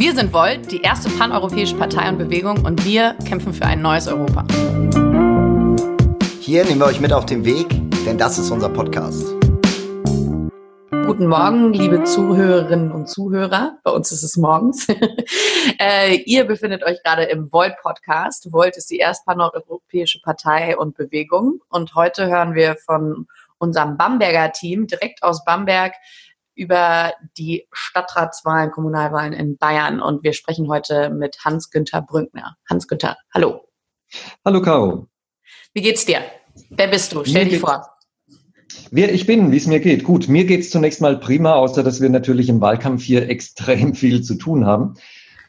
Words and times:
Wir 0.00 0.14
sind 0.14 0.32
Volt, 0.32 0.70
die 0.70 0.80
erste 0.82 1.10
paneuropäische 1.10 1.74
Partei 1.74 2.08
und 2.08 2.18
Bewegung 2.18 2.64
und 2.64 2.84
wir 2.84 3.14
kämpfen 3.26 3.52
für 3.52 3.64
ein 3.66 3.82
neues 3.82 4.06
Europa. 4.06 4.44
Hier 6.38 6.64
nehmen 6.64 6.78
wir 6.78 6.86
euch 6.86 7.00
mit 7.00 7.12
auf 7.12 7.26
den 7.26 7.44
Weg, 7.44 7.66
denn 8.06 8.16
das 8.16 8.38
ist 8.38 8.52
unser 8.52 8.68
Podcast. 8.68 9.26
Guten 11.04 11.26
Morgen, 11.26 11.72
liebe 11.72 12.04
Zuhörerinnen 12.04 12.92
und 12.92 13.08
Zuhörer. 13.08 13.80
Bei 13.82 13.90
uns 13.90 14.12
ist 14.12 14.22
es 14.22 14.36
morgens. 14.36 14.86
äh, 15.80 16.14
ihr 16.26 16.44
befindet 16.44 16.84
euch 16.84 17.02
gerade 17.02 17.24
im 17.24 17.50
Volt-Podcast. 17.50 18.52
Volt 18.52 18.76
ist 18.76 18.92
die 18.92 18.98
erste 18.98 19.24
paneuropäische 19.24 20.20
Partei 20.20 20.78
und 20.78 20.96
Bewegung. 20.96 21.60
Und 21.70 21.96
heute 21.96 22.28
hören 22.28 22.54
wir 22.54 22.76
von 22.76 23.26
unserem 23.58 23.96
Bamberger 23.96 24.52
Team 24.52 24.86
direkt 24.86 25.24
aus 25.24 25.44
Bamberg 25.44 25.94
über 26.58 27.12
die 27.38 27.66
Stadtratswahlen, 27.72 28.72
Kommunalwahlen 28.72 29.32
in 29.32 29.56
Bayern. 29.56 30.00
Und 30.00 30.24
wir 30.24 30.32
sprechen 30.32 30.68
heute 30.68 31.08
mit 31.10 31.38
Hans-Günther 31.44 32.02
Brückner. 32.02 32.56
Hans-Günther, 32.68 33.16
hallo. 33.32 33.60
Hallo, 34.44 34.60
Caro. 34.60 35.08
Wie 35.72 35.82
geht's 35.82 36.04
dir? 36.04 36.20
Wer 36.70 36.88
bist 36.88 37.12
du? 37.12 37.24
Stell 37.24 37.44
mir 37.44 37.50
dich 37.52 37.60
vor. 37.60 37.86
Wer 38.90 39.14
ich 39.14 39.26
bin, 39.26 39.52
wie 39.52 39.56
es 39.56 39.66
mir 39.66 39.80
geht. 39.80 40.02
Gut, 40.02 40.28
mir 40.28 40.44
geht's 40.44 40.70
zunächst 40.70 41.00
mal 41.00 41.18
prima, 41.20 41.54
außer 41.54 41.84
dass 41.84 42.00
wir 42.00 42.08
natürlich 42.08 42.48
im 42.48 42.60
Wahlkampf 42.60 43.02
hier 43.02 43.28
extrem 43.30 43.94
viel 43.94 44.22
zu 44.22 44.34
tun 44.34 44.66
haben. 44.66 44.94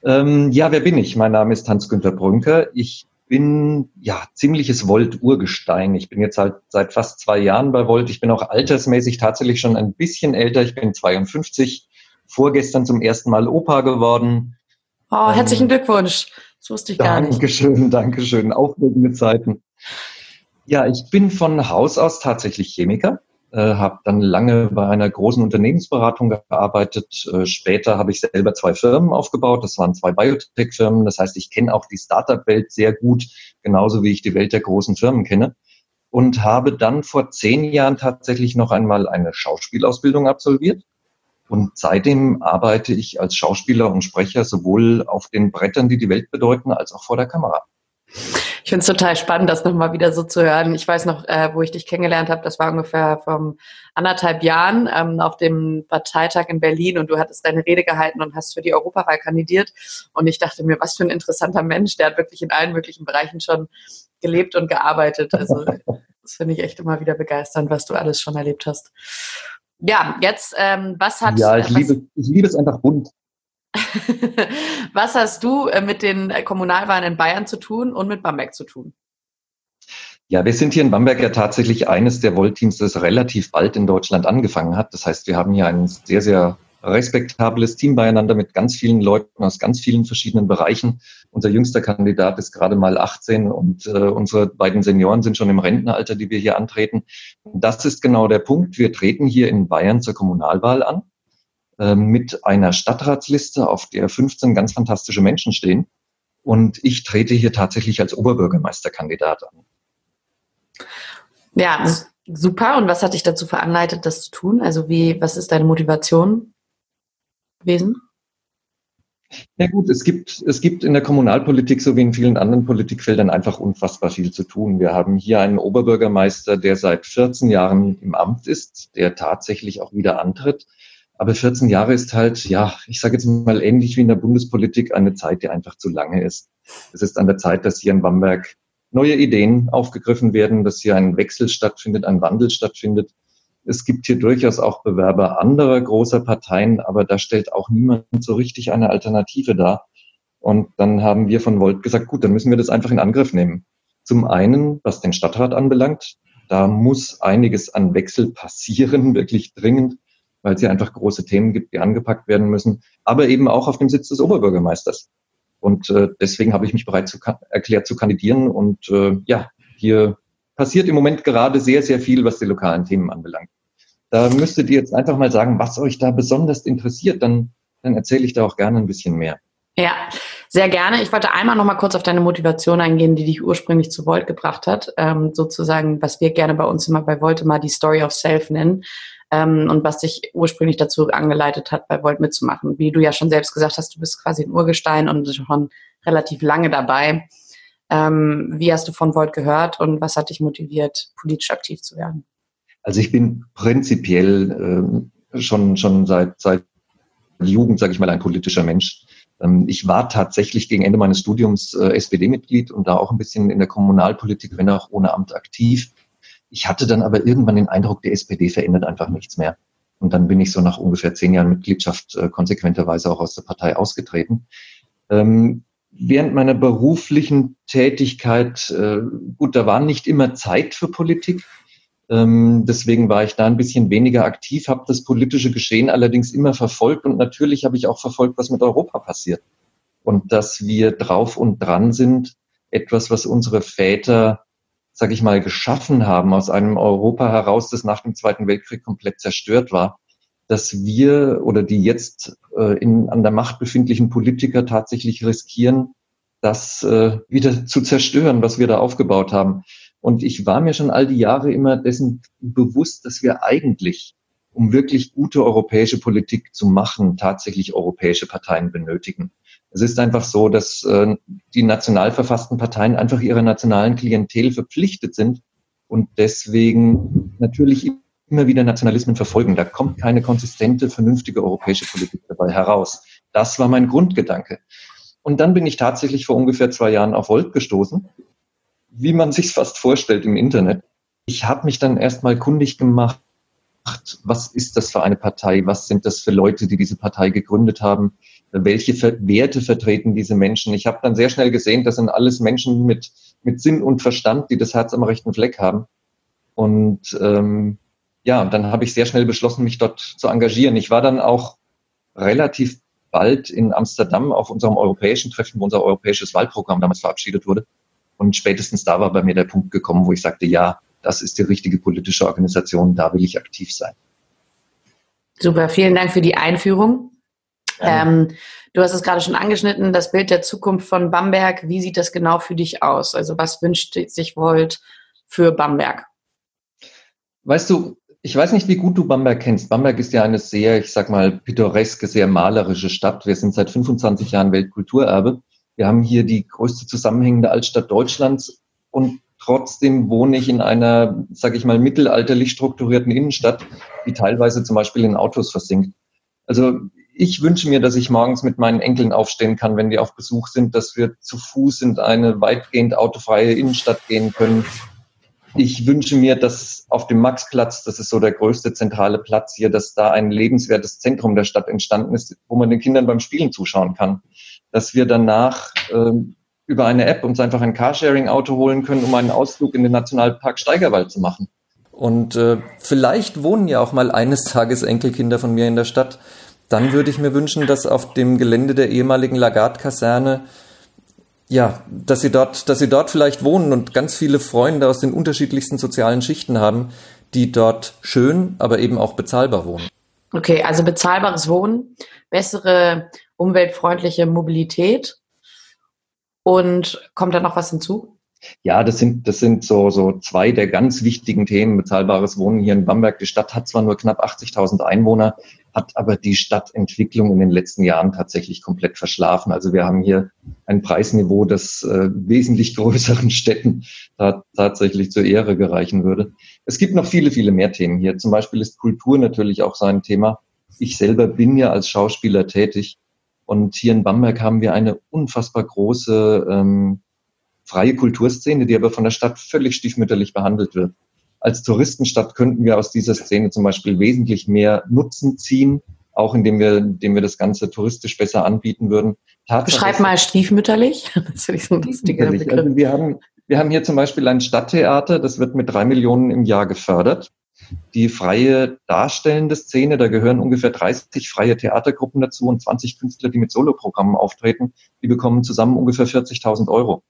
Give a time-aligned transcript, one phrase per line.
[0.05, 1.15] Ähm, ja, wer bin ich?
[1.15, 2.67] Mein Name ist Hans-Günther Brünker.
[2.75, 5.95] Ich bin ja ziemliches Volt-Urgestein.
[5.95, 8.09] Ich bin jetzt halt seit fast zwei Jahren bei Volt.
[8.09, 10.63] Ich bin auch altersmäßig tatsächlich schon ein bisschen älter.
[10.63, 11.87] Ich bin 52,
[12.27, 14.57] vorgestern zum ersten Mal Opa geworden.
[15.11, 16.31] Oh, herzlichen ähm, Glückwunsch.
[16.59, 17.33] Das wusste ich gar nicht.
[17.33, 18.51] Dankeschön, Dankeschön.
[18.51, 19.63] Aufregende Zeiten.
[20.65, 23.21] Ja, ich bin von Haus aus tatsächlich Chemiker
[23.51, 27.25] äh, habe dann lange bei einer großen Unternehmensberatung gearbeitet.
[27.31, 29.63] Äh, später habe ich selber zwei Firmen aufgebaut.
[29.63, 31.05] Das waren zwei Biotech-Firmen.
[31.05, 33.25] Das heißt, ich kenne auch die Startup-Welt sehr gut,
[33.63, 35.55] genauso wie ich die Welt der großen Firmen kenne.
[36.11, 40.83] Und habe dann vor zehn Jahren tatsächlich noch einmal eine Schauspielausbildung absolviert.
[41.47, 46.29] Und seitdem arbeite ich als Schauspieler und Sprecher sowohl auf den Brettern, die die Welt
[46.29, 47.63] bedeuten, als auch vor der Kamera.
[48.63, 50.75] Ich finde es total spannend, das nochmal wieder so zu hören.
[50.75, 53.55] Ich weiß noch, äh, wo ich dich kennengelernt habe, das war ungefähr vor
[53.95, 58.35] anderthalb Jahren ähm, auf dem Parteitag in Berlin und du hattest deine Rede gehalten und
[58.35, 59.73] hast für die Europawahl kandidiert.
[60.13, 63.05] Und ich dachte mir, was für ein interessanter Mensch, der hat wirklich in allen möglichen
[63.05, 63.67] Bereichen schon
[64.21, 65.33] gelebt und gearbeitet.
[65.33, 65.65] Also
[66.21, 68.91] das finde ich echt immer wieder begeisternd, was du alles schon erlebt hast.
[69.79, 71.39] Ja, jetzt, ähm, was hat...
[71.39, 73.09] Ja, ich, liebe, ich liebe es einfach bunt.
[74.93, 78.53] Was hast du äh, mit den äh, Kommunalwahlen in Bayern zu tun und mit Bamberg
[78.53, 78.93] zu tun?
[80.27, 83.87] Ja, wir sind hier in Bamberg ja tatsächlich eines der Volt-Teams, das relativ bald in
[83.87, 84.93] Deutschland angefangen hat.
[84.93, 89.43] Das heißt, wir haben hier ein sehr, sehr respektables Team beieinander mit ganz vielen Leuten
[89.43, 91.01] aus ganz vielen verschiedenen Bereichen.
[91.31, 95.59] Unser jüngster Kandidat ist gerade mal 18 und äh, unsere beiden Senioren sind schon im
[95.59, 97.03] Rentenalter, die wir hier antreten.
[97.43, 98.77] Das ist genau der Punkt.
[98.77, 101.03] Wir treten hier in Bayern zur Kommunalwahl an.
[101.79, 105.87] Ähm, mit einer Stadtratsliste, auf der 15 ganz fantastische Menschen stehen.
[106.43, 109.65] Und ich trete hier tatsächlich als Oberbürgermeisterkandidat an.
[111.55, 111.89] Ja,
[112.27, 112.77] super.
[112.77, 114.61] Und was hat dich dazu veranleitet, das zu tun?
[114.61, 116.53] Also wie, was ist deine Motivation
[117.59, 118.01] gewesen?
[119.57, 123.29] Ja gut, es gibt, es gibt in der Kommunalpolitik so wie in vielen anderen Politikfeldern
[123.29, 124.81] einfach unfassbar viel zu tun.
[124.81, 129.93] Wir haben hier einen Oberbürgermeister, der seit 14 Jahren im Amt ist, der tatsächlich auch
[129.93, 130.65] wieder antritt
[131.19, 134.95] aber 14 Jahre ist halt, ja, ich sage jetzt mal ähnlich wie in der Bundespolitik,
[134.95, 136.49] eine Zeit, die einfach zu lange ist.
[136.93, 138.55] Es ist an der Zeit, dass hier in Bamberg
[138.91, 143.11] neue Ideen aufgegriffen werden, dass hier ein Wechsel stattfindet, ein Wandel stattfindet.
[143.65, 148.35] Es gibt hier durchaus auch Bewerber anderer großer Parteien, aber da stellt auch niemand so
[148.35, 149.87] richtig eine Alternative dar.
[150.39, 153.33] Und dann haben wir von Volt gesagt, gut, dann müssen wir das einfach in Angriff
[153.33, 153.65] nehmen.
[154.03, 156.15] Zum einen, was den Stadtrat anbelangt,
[156.47, 159.97] da muss einiges an Wechsel passieren, wirklich dringend
[160.41, 163.77] weil es hier einfach große Themen gibt, die angepackt werden müssen, aber eben auch auf
[163.77, 165.09] dem Sitz des Oberbürgermeisters.
[165.59, 167.19] Und äh, deswegen habe ich mich bereit zu,
[167.49, 168.49] erklärt zu kandidieren.
[168.49, 170.17] Und äh, ja, hier
[170.55, 173.49] passiert im Moment gerade sehr, sehr viel, was die lokalen Themen anbelangt.
[174.09, 177.51] Da müsstet ihr jetzt einfach mal sagen, was euch da besonders interessiert, dann,
[177.83, 179.39] dann erzähle ich da auch gerne ein bisschen mehr.
[179.77, 179.93] Ja,
[180.49, 181.01] sehr gerne.
[181.01, 184.25] Ich wollte einmal noch mal kurz auf deine Motivation eingehen, die dich ursprünglich zu Volt
[184.27, 184.91] gebracht hat.
[184.97, 188.49] Ähm, sozusagen, was wir gerne bei uns immer bei Volt immer die Story of Self
[188.49, 188.83] nennen
[189.31, 192.77] ähm, und was dich ursprünglich dazu angeleitet hat, bei Volt mitzumachen.
[192.77, 195.69] Wie du ja schon selbst gesagt hast, du bist quasi ein Urgestein und schon
[196.05, 197.27] relativ lange dabei.
[197.89, 201.95] Ähm, wie hast du von Volt gehört und was hat dich motiviert, politisch aktiv zu
[201.97, 202.25] werden?
[202.83, 206.63] Also ich bin prinzipiell äh, schon, schon seit, seit
[207.41, 209.05] Jugend, sage ich mal, ein politischer Mensch.
[209.39, 213.49] Ähm, ich war tatsächlich gegen Ende meines Studiums äh, SPD-Mitglied und da auch ein bisschen
[213.49, 215.93] in der Kommunalpolitik, wenn auch ohne Amt aktiv.
[216.49, 219.57] Ich hatte dann aber irgendwann den Eindruck, die SPD verändert einfach nichts mehr.
[219.99, 223.41] Und dann bin ich so nach ungefähr zehn Jahren Mitgliedschaft äh, konsequenterweise auch aus der
[223.41, 224.47] Partei ausgetreten.
[225.09, 228.99] Ähm, während meiner beruflichen Tätigkeit, äh,
[229.37, 231.43] gut, da war nicht immer Zeit für Politik.
[232.09, 236.53] Ähm, deswegen war ich da ein bisschen weniger aktiv, habe das politische Geschehen allerdings immer
[236.53, 239.41] verfolgt und natürlich habe ich auch verfolgt, was mit Europa passiert.
[240.03, 242.35] Und dass wir drauf und dran sind,
[242.71, 244.45] etwas, was unsere Väter
[244.99, 249.21] sage ich mal, geschaffen haben aus einem Europa heraus, das nach dem Zweiten Weltkrieg komplett
[249.21, 249.97] zerstört war,
[250.47, 255.93] dass wir oder die jetzt äh, in, an der Macht befindlichen Politiker tatsächlich riskieren,
[256.41, 259.63] das äh, wieder zu zerstören, was wir da aufgebaut haben.
[260.01, 264.15] Und ich war mir schon all die Jahre immer dessen bewusst, dass wir eigentlich,
[264.51, 269.31] um wirklich gute europäische Politik zu machen, tatsächlich europäische Parteien benötigen.
[269.71, 271.15] Es ist einfach so, dass äh,
[271.53, 275.41] die national verfassten Parteien einfach ihrer nationalen Klientel verpflichtet sind
[275.87, 277.91] und deswegen natürlich
[278.29, 279.55] immer wieder Nationalismen verfolgen.
[279.55, 283.03] Da kommt keine konsistente, vernünftige europäische Politik dabei heraus.
[283.31, 284.59] Das war mein Grundgedanke.
[285.21, 288.09] Und dann bin ich tatsächlich vor ungefähr zwei Jahren auf Volt gestoßen,
[288.89, 290.83] wie man sich fast vorstellt im Internet.
[291.25, 293.19] Ich habe mich dann erstmal kundig gemacht,
[294.23, 297.81] was ist das für eine Partei, was sind das für Leute, die diese Partei gegründet
[297.81, 298.17] haben,
[298.51, 300.73] welche Werte vertreten diese Menschen.
[300.73, 303.11] Ich habe dann sehr schnell gesehen, das sind alles Menschen mit,
[303.43, 305.85] mit Sinn und Verstand, die das Herz am rechten Fleck haben.
[306.55, 307.77] Und ähm,
[308.23, 310.75] ja, dann habe ich sehr schnell beschlossen, mich dort zu engagieren.
[310.75, 311.57] Ich war dann auch
[312.15, 312.79] relativ
[313.11, 317.65] bald in Amsterdam auf unserem europäischen Treffen, wo unser europäisches Wahlprogramm damals verabschiedet wurde.
[318.17, 321.37] Und spätestens da war bei mir der Punkt gekommen, wo ich sagte, ja, das ist
[321.37, 323.93] die richtige politische Organisation, da will ich aktiv sein.
[325.39, 327.11] Super, vielen Dank für die Einführung.
[327.81, 328.29] Ähm,
[328.73, 331.67] du hast es gerade schon angeschnitten, das Bild der Zukunft von Bamberg.
[331.67, 333.15] Wie sieht das genau für dich aus?
[333.15, 334.79] Also was wünscht sich Volt
[335.27, 336.05] für Bamberg?
[337.43, 339.69] Weißt du, ich weiß nicht, wie gut du Bamberg kennst.
[339.69, 343.25] Bamberg ist ja eine sehr, ich sag mal, pittoreske, sehr malerische Stadt.
[343.25, 345.41] Wir sind seit 25 Jahren Weltkulturerbe.
[345.75, 348.61] Wir haben hier die größte zusammenhängende Altstadt Deutschlands
[348.91, 353.65] und trotzdem wohne ich in einer, sage ich mal, mittelalterlich strukturierten Innenstadt,
[354.05, 355.95] die teilweise zum Beispiel in Autos versinkt.
[356.45, 356.79] Also
[357.21, 360.47] ich wünsche mir, dass ich morgens mit meinen Enkeln aufstehen kann, wenn die auf Besuch
[360.47, 364.63] sind, dass wir zu Fuß in eine weitgehend autofreie Innenstadt gehen können,
[365.55, 369.69] ich wünsche mir, dass auf dem Maxplatz, das ist so der größte zentrale Platz hier,
[369.69, 373.51] dass da ein lebenswertes Zentrum der Stadt entstanden ist, wo man den Kindern beim Spielen
[373.51, 374.21] zuschauen kann.
[374.71, 376.11] Dass wir danach äh,
[376.67, 380.59] über eine App uns einfach ein Carsharing-Auto holen können, um einen Ausflug in den Nationalpark
[380.59, 381.49] Steigerwald zu machen.
[381.91, 386.19] Und äh, vielleicht wohnen ja auch mal eines Tages Enkelkinder von mir in der Stadt.
[386.69, 390.45] Dann würde ich mir wünschen, dass auf dem Gelände der ehemaligen Lagarde-Kaserne
[391.49, 395.11] ja, dass sie dort, dass sie dort vielleicht wohnen und ganz viele Freunde aus den
[395.11, 396.89] unterschiedlichsten sozialen Schichten haben,
[397.33, 399.89] die dort schön, aber eben auch bezahlbar wohnen.
[400.31, 401.95] Okay, also bezahlbares Wohnen,
[402.29, 405.17] bessere umweltfreundliche Mobilität
[406.43, 408.18] und kommt da noch was hinzu?
[408.63, 411.77] Ja, das sind, das sind so, so zwei der ganz wichtigen Themen.
[411.77, 413.19] Bezahlbares Wohnen hier in Bamberg.
[413.19, 415.35] Die Stadt hat zwar nur knapp 80.000 Einwohner,
[415.73, 419.51] hat aber die Stadtentwicklung in den letzten Jahren tatsächlich komplett verschlafen.
[419.51, 420.31] Also wir haben hier
[420.65, 423.83] ein Preisniveau, das äh, wesentlich größeren Städten
[424.17, 426.33] da tatsächlich zur Ehre gereichen würde.
[426.65, 428.17] Es gibt noch viele, viele mehr Themen hier.
[428.17, 430.39] Zum Beispiel ist Kultur natürlich auch so ein Thema.
[430.79, 432.97] Ich selber bin ja als Schauspieler tätig
[433.45, 437.01] und hier in Bamberg haben wir eine unfassbar große ähm,
[437.69, 440.93] freie Kulturszene, die aber von der Stadt völlig stiefmütterlich behandelt wird
[441.39, 445.81] als Touristenstadt könnten wir aus dieser Szene zum Beispiel wesentlich mehr Nutzen ziehen,
[446.11, 449.15] auch indem wir, indem wir das Ganze touristisch besser anbieten würden.
[449.65, 451.11] Beschreib mal stiefmütterlich.
[451.33, 452.51] Das finde ich so ein lustiger Begriff.
[452.51, 456.29] Also wir haben, wir haben hier zum Beispiel ein Stadttheater, das wird mit drei Millionen
[456.29, 457.31] im Jahr gefördert.
[457.93, 463.37] Die freie darstellende Szene, da gehören ungefähr 30 freie Theatergruppen dazu und 20 Künstler, die
[463.37, 467.03] mit Soloprogrammen auftreten, die bekommen zusammen ungefähr 40.000 Euro.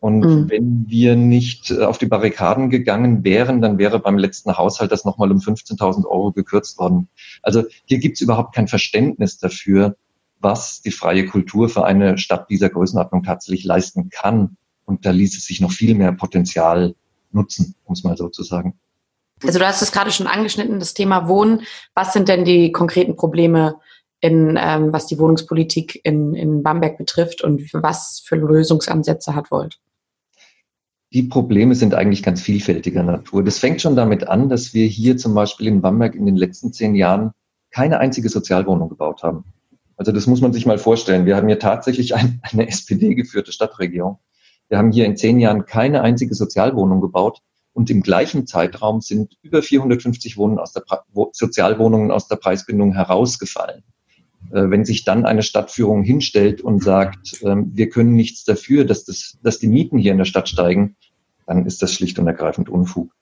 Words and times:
Und 0.00 0.20
mhm. 0.20 0.50
wenn 0.50 0.84
wir 0.88 1.16
nicht 1.16 1.70
äh, 1.70 1.84
auf 1.84 1.98
die 1.98 2.06
Barrikaden 2.06 2.70
gegangen 2.70 3.24
wären, 3.24 3.60
dann 3.60 3.78
wäre 3.78 3.98
beim 3.98 4.16
letzten 4.16 4.56
Haushalt 4.56 4.92
das 4.92 5.04
nochmal 5.04 5.30
um 5.32 5.38
15.000 5.38 6.06
Euro 6.06 6.32
gekürzt 6.32 6.78
worden. 6.78 7.08
Also 7.42 7.64
hier 7.84 7.98
gibt 7.98 8.16
es 8.16 8.20
überhaupt 8.20 8.54
kein 8.54 8.68
Verständnis 8.68 9.38
dafür, 9.38 9.96
was 10.40 10.82
die 10.82 10.92
freie 10.92 11.26
Kultur 11.26 11.68
für 11.68 11.84
eine 11.84 12.16
Stadt 12.16 12.48
dieser 12.48 12.68
Größenordnung 12.68 13.24
tatsächlich 13.24 13.64
leisten 13.64 14.08
kann. 14.08 14.56
Und 14.84 15.04
da 15.04 15.10
ließ 15.10 15.36
es 15.36 15.46
sich 15.46 15.60
noch 15.60 15.72
viel 15.72 15.94
mehr 15.94 16.12
Potenzial 16.12 16.94
nutzen, 17.32 17.74
um 17.84 17.94
es 17.94 18.04
mal 18.04 18.16
so 18.16 18.28
zu 18.28 18.44
sagen. 18.44 18.78
Also 19.42 19.58
du 19.58 19.66
hast 19.66 19.82
es 19.82 19.92
gerade 19.92 20.12
schon 20.12 20.26
angeschnitten, 20.26 20.78
das 20.78 20.94
Thema 20.94 21.28
Wohnen. 21.28 21.62
Was 21.94 22.12
sind 22.12 22.28
denn 22.28 22.44
die 22.44 22.72
konkreten 22.72 23.16
Probleme, 23.16 23.76
in, 24.20 24.58
ähm, 24.60 24.92
was 24.92 25.06
die 25.06 25.18
Wohnungspolitik 25.18 26.00
in, 26.04 26.34
in 26.34 26.62
Bamberg 26.62 26.98
betrifft 26.98 27.42
und 27.42 27.72
was 27.72 28.22
für 28.24 28.36
Lösungsansätze 28.36 29.34
hat 29.34 29.50
Volt? 29.50 29.78
Die 31.12 31.22
Probleme 31.22 31.74
sind 31.74 31.94
eigentlich 31.94 32.22
ganz 32.22 32.42
vielfältiger 32.42 33.02
Natur. 33.02 33.42
Das 33.42 33.58
fängt 33.58 33.80
schon 33.80 33.96
damit 33.96 34.28
an, 34.28 34.50
dass 34.50 34.74
wir 34.74 34.86
hier 34.86 35.16
zum 35.16 35.34
Beispiel 35.34 35.66
in 35.66 35.80
Bamberg 35.80 36.14
in 36.14 36.26
den 36.26 36.36
letzten 36.36 36.72
zehn 36.72 36.94
Jahren 36.94 37.32
keine 37.70 37.98
einzige 37.98 38.28
Sozialwohnung 38.28 38.90
gebaut 38.90 39.22
haben. 39.22 39.44
Also 39.96 40.12
das 40.12 40.26
muss 40.26 40.42
man 40.42 40.52
sich 40.52 40.66
mal 40.66 40.78
vorstellen. 40.78 41.24
Wir 41.24 41.36
haben 41.36 41.48
hier 41.48 41.58
tatsächlich 41.58 42.14
ein, 42.14 42.40
eine 42.52 42.68
SPD-geführte 42.68 43.52
Stadtregierung. 43.52 44.18
Wir 44.68 44.76
haben 44.76 44.92
hier 44.92 45.06
in 45.06 45.16
zehn 45.16 45.40
Jahren 45.40 45.64
keine 45.64 46.02
einzige 46.02 46.34
Sozialwohnung 46.34 47.00
gebaut 47.00 47.40
und 47.72 47.88
im 47.88 48.02
gleichen 48.02 48.46
Zeitraum 48.46 49.00
sind 49.00 49.38
über 49.40 49.62
450 49.62 50.36
Wohnungen 50.36 50.58
aus 50.58 50.72
der 50.72 50.84
Sozialwohnungen 51.32 52.10
aus 52.10 52.28
der 52.28 52.36
Preisbindung 52.36 52.92
herausgefallen. 52.92 53.82
Äh, 54.50 54.70
wenn 54.70 54.84
sich 54.84 55.04
dann 55.04 55.26
eine 55.26 55.42
Stadtführung 55.42 56.02
hinstellt 56.02 56.60
und 56.60 56.82
sagt, 56.82 57.42
ähm, 57.42 57.70
wir 57.74 57.88
können 57.88 58.14
nichts 58.14 58.44
dafür, 58.44 58.84
dass, 58.84 59.04
das, 59.04 59.38
dass 59.42 59.58
die 59.58 59.68
Mieten 59.68 59.98
hier 59.98 60.12
in 60.12 60.18
der 60.18 60.24
Stadt 60.24 60.48
steigen, 60.48 60.96
dann 61.46 61.66
ist 61.66 61.82
das 61.82 61.92
schlicht 61.92 62.18
und 62.18 62.26
ergreifend 62.26 62.68
Unfug. 62.68 63.12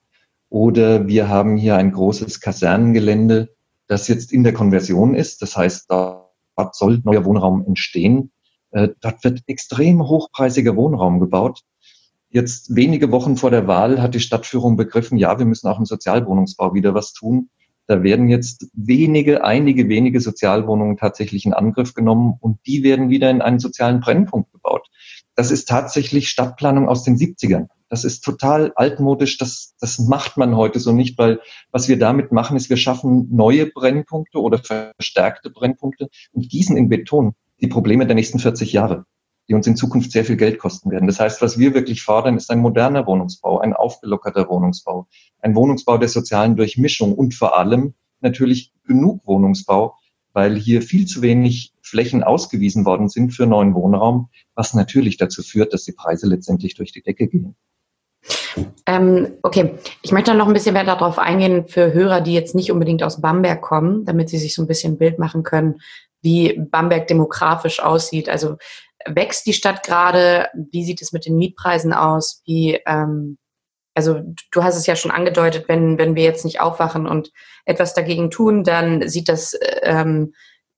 Oder 0.49 1.09
wir 1.09 1.29
haben 1.29 1.57
hier 1.57 1.77
ein 1.77 1.93
großes 1.93 2.41
Kasernengelände, 2.41 3.55
das 3.89 4.09
jetzt 4.09 4.33
in 4.33 4.45
der 4.45 4.53
Konversion 4.53 5.15
ist. 5.15 5.43
Das 5.43 5.57
heißt, 5.57 5.87
dort 5.91 6.75
soll 6.75 7.01
neuer 7.05 7.25
Wohnraum 7.25 7.65
entstehen. 7.67 8.31
Äh, 8.71 8.89
dort 9.01 9.25
wird 9.25 9.43
extrem 9.47 10.07
hochpreisiger 10.07 10.77
Wohnraum 10.77 11.19
gebaut. 11.19 11.63
Jetzt 12.31 12.75
wenige 12.75 13.11
Wochen 13.11 13.37
vor 13.37 13.51
der 13.51 13.67
Wahl 13.67 14.03
hat 14.03 14.15
die 14.15 14.21
Stadtführung 14.21 14.77
begriffen, 14.77 15.17
ja, 15.17 15.39
wir 15.39 15.47
müssen 15.47 15.69
auch 15.69 15.79
im 15.79 15.87
Sozialwohnungsbau 15.87 16.75
wieder 16.75 16.95
was 16.95 17.13
tun 17.13 17.49
Da 17.87 18.03
werden 18.03 18.29
jetzt 18.29 18.69
wenige, 18.73 19.45
einige 19.45 19.89
wenige 19.89 20.21
Sozialwohnungen 20.21 20.97
tatsächlich 20.97 21.47
in 21.47 21.55
Angriff 21.55 21.95
genommen 21.95 22.37
und 22.41 22.59
die 22.67 22.83
werden 22.83 23.11
wieder 23.11 23.31
in 23.31 23.43
einen 23.43 23.59
sozialen 23.59 24.01
Brennpunkt 24.01 24.53
gebaut. 24.53 24.89
Das 25.37 25.51
ist 25.51 25.69
tatsächlich 25.69 26.29
Stadtplanung 26.29 26.89
aus 26.89 27.05
den 27.05 27.17
70ern. 27.17 27.69
Das 27.89 28.05
ist 28.05 28.23
total 28.23 28.73
altmodisch. 28.75 29.39
Das, 29.39 29.75
das 29.79 29.99
macht 29.99 30.37
man 30.37 30.57
heute 30.57 30.81
so 30.81 30.93
nicht, 30.93 31.17
weil 31.19 31.41
was 31.71 31.89
wir 31.89 31.99
damit 31.99 32.33
machen, 32.33 32.57
ist, 32.57 32.71
wir 32.71 32.77
schaffen 32.77 33.29
neue 33.31 33.67
Brennpunkte 33.67 34.41
oder 34.41 34.59
verstärkte 34.59 35.51
Brennpunkte 35.51 36.09
und 36.33 36.49
gießen 36.49 36.77
in 36.77 36.89
Beton 36.89 37.35
die 37.61 37.69
Probleme 37.69 38.07
der 38.07 38.17
nächsten 38.17 38.39
40 38.39 38.73
Jahre, 38.73 39.05
die 39.49 39.55
uns 39.55 39.67
in 39.67 39.77
Zukunft 39.77 40.13
sehr 40.13 40.25
viel 40.25 40.37
Geld 40.37 40.59
kosten 40.59 40.91
werden. 40.91 41.07
Das 41.07 41.21
heißt, 41.21 41.41
was 41.43 41.59
wir 41.59 41.75
wirklich 41.75 42.03
fordern, 42.03 42.37
ist 42.37 42.51
ein 42.51 42.59
moderner 42.59 43.07
Wohnungsbau, 43.07 43.61
ein 43.61 43.75
aufgelockerter 43.75 44.49
Wohnungsbau, 44.49 45.07
ein 45.41 45.55
Wohnungsbau 45.55 45.99
der 45.99 46.09
sozialen 46.09 46.57
Durchmischung 46.57 47.15
und 47.15 47.35
vor 47.35 47.57
allem 47.57 47.95
natürlich 48.21 48.73
genug 48.87 49.27
Wohnungsbau, 49.27 49.95
weil 50.33 50.57
hier 50.57 50.83
viel 50.83 51.07
zu 51.07 51.23
wenig 51.23 51.73
Flächen 51.81 52.25
ausgewiesen 52.25 52.85
worden 52.85 53.09
sind 53.09 53.31
für 53.31 53.47
neuen 53.47 53.75
Wohnraum, 53.75 54.29
was 54.55 54.75
natürlich 54.75 55.17
dazu 55.17 55.43
führt, 55.43 55.73
dass 55.73 55.85
die 55.85 55.93
Preise 55.93 56.27
letztendlich 56.27 56.75
durch 56.75 56.93
die 56.93 57.03
Decke 57.03 57.29
gehen. 57.29 57.57
Ähm, 58.87 59.35
okay, 59.43 59.75
ich 60.03 60.13
möchte 60.13 60.35
noch 60.35 60.47
ein 60.47 60.53
bisschen 60.53 60.73
mehr 60.73 60.85
darauf 60.85 61.19
eingehen 61.19 61.69
für 61.69 61.93
Hörer, 61.93 62.21
die 62.21 62.35
jetzt 62.35 62.55
nicht 62.55 62.73
unbedingt 62.73 63.03
aus 63.03 63.21
Bamberg 63.21 63.61
kommen, 63.61 64.05
damit 64.05 64.29
sie 64.29 64.39
sich 64.39 64.55
so 64.55 64.63
ein 64.63 64.69
bisschen 64.69 64.95
ein 64.95 64.99
Bild 64.99 65.19
machen 65.19 65.43
können, 65.43 65.81
wie 66.23 66.59
Bamberg 66.59 67.07
demografisch 67.07 67.81
aussieht. 67.81 68.29
Also 68.29 68.57
wächst 69.07 69.47
die 69.47 69.53
Stadt 69.53 69.83
gerade? 69.83 70.49
Wie 70.55 70.85
sieht 70.85 71.03
es 71.03 71.13
mit 71.13 71.27
den 71.27 71.37
Mietpreisen 71.37 71.93
aus? 71.93 72.43
Wie, 72.47 72.81
ähm, 72.87 73.39
also 73.95 74.21
du 74.53 74.63
hast 74.63 74.77
es 74.77 74.87
ja 74.87 74.97
schon 74.97 75.11
angedeutet, 75.11 75.69
wenn, 75.69 75.99
wenn 75.99 76.15
wir 76.15 76.25
jetzt 76.25 76.45
nicht 76.45 76.61
aufwachen 76.61 77.07
und 77.07 77.33
etwas 77.65 77.95
dagegen 77.95 78.31
tun, 78.31 78.65
dann 78.65 79.09
sieht 79.09 79.29
das 79.29 79.59
ähm, 79.83 80.33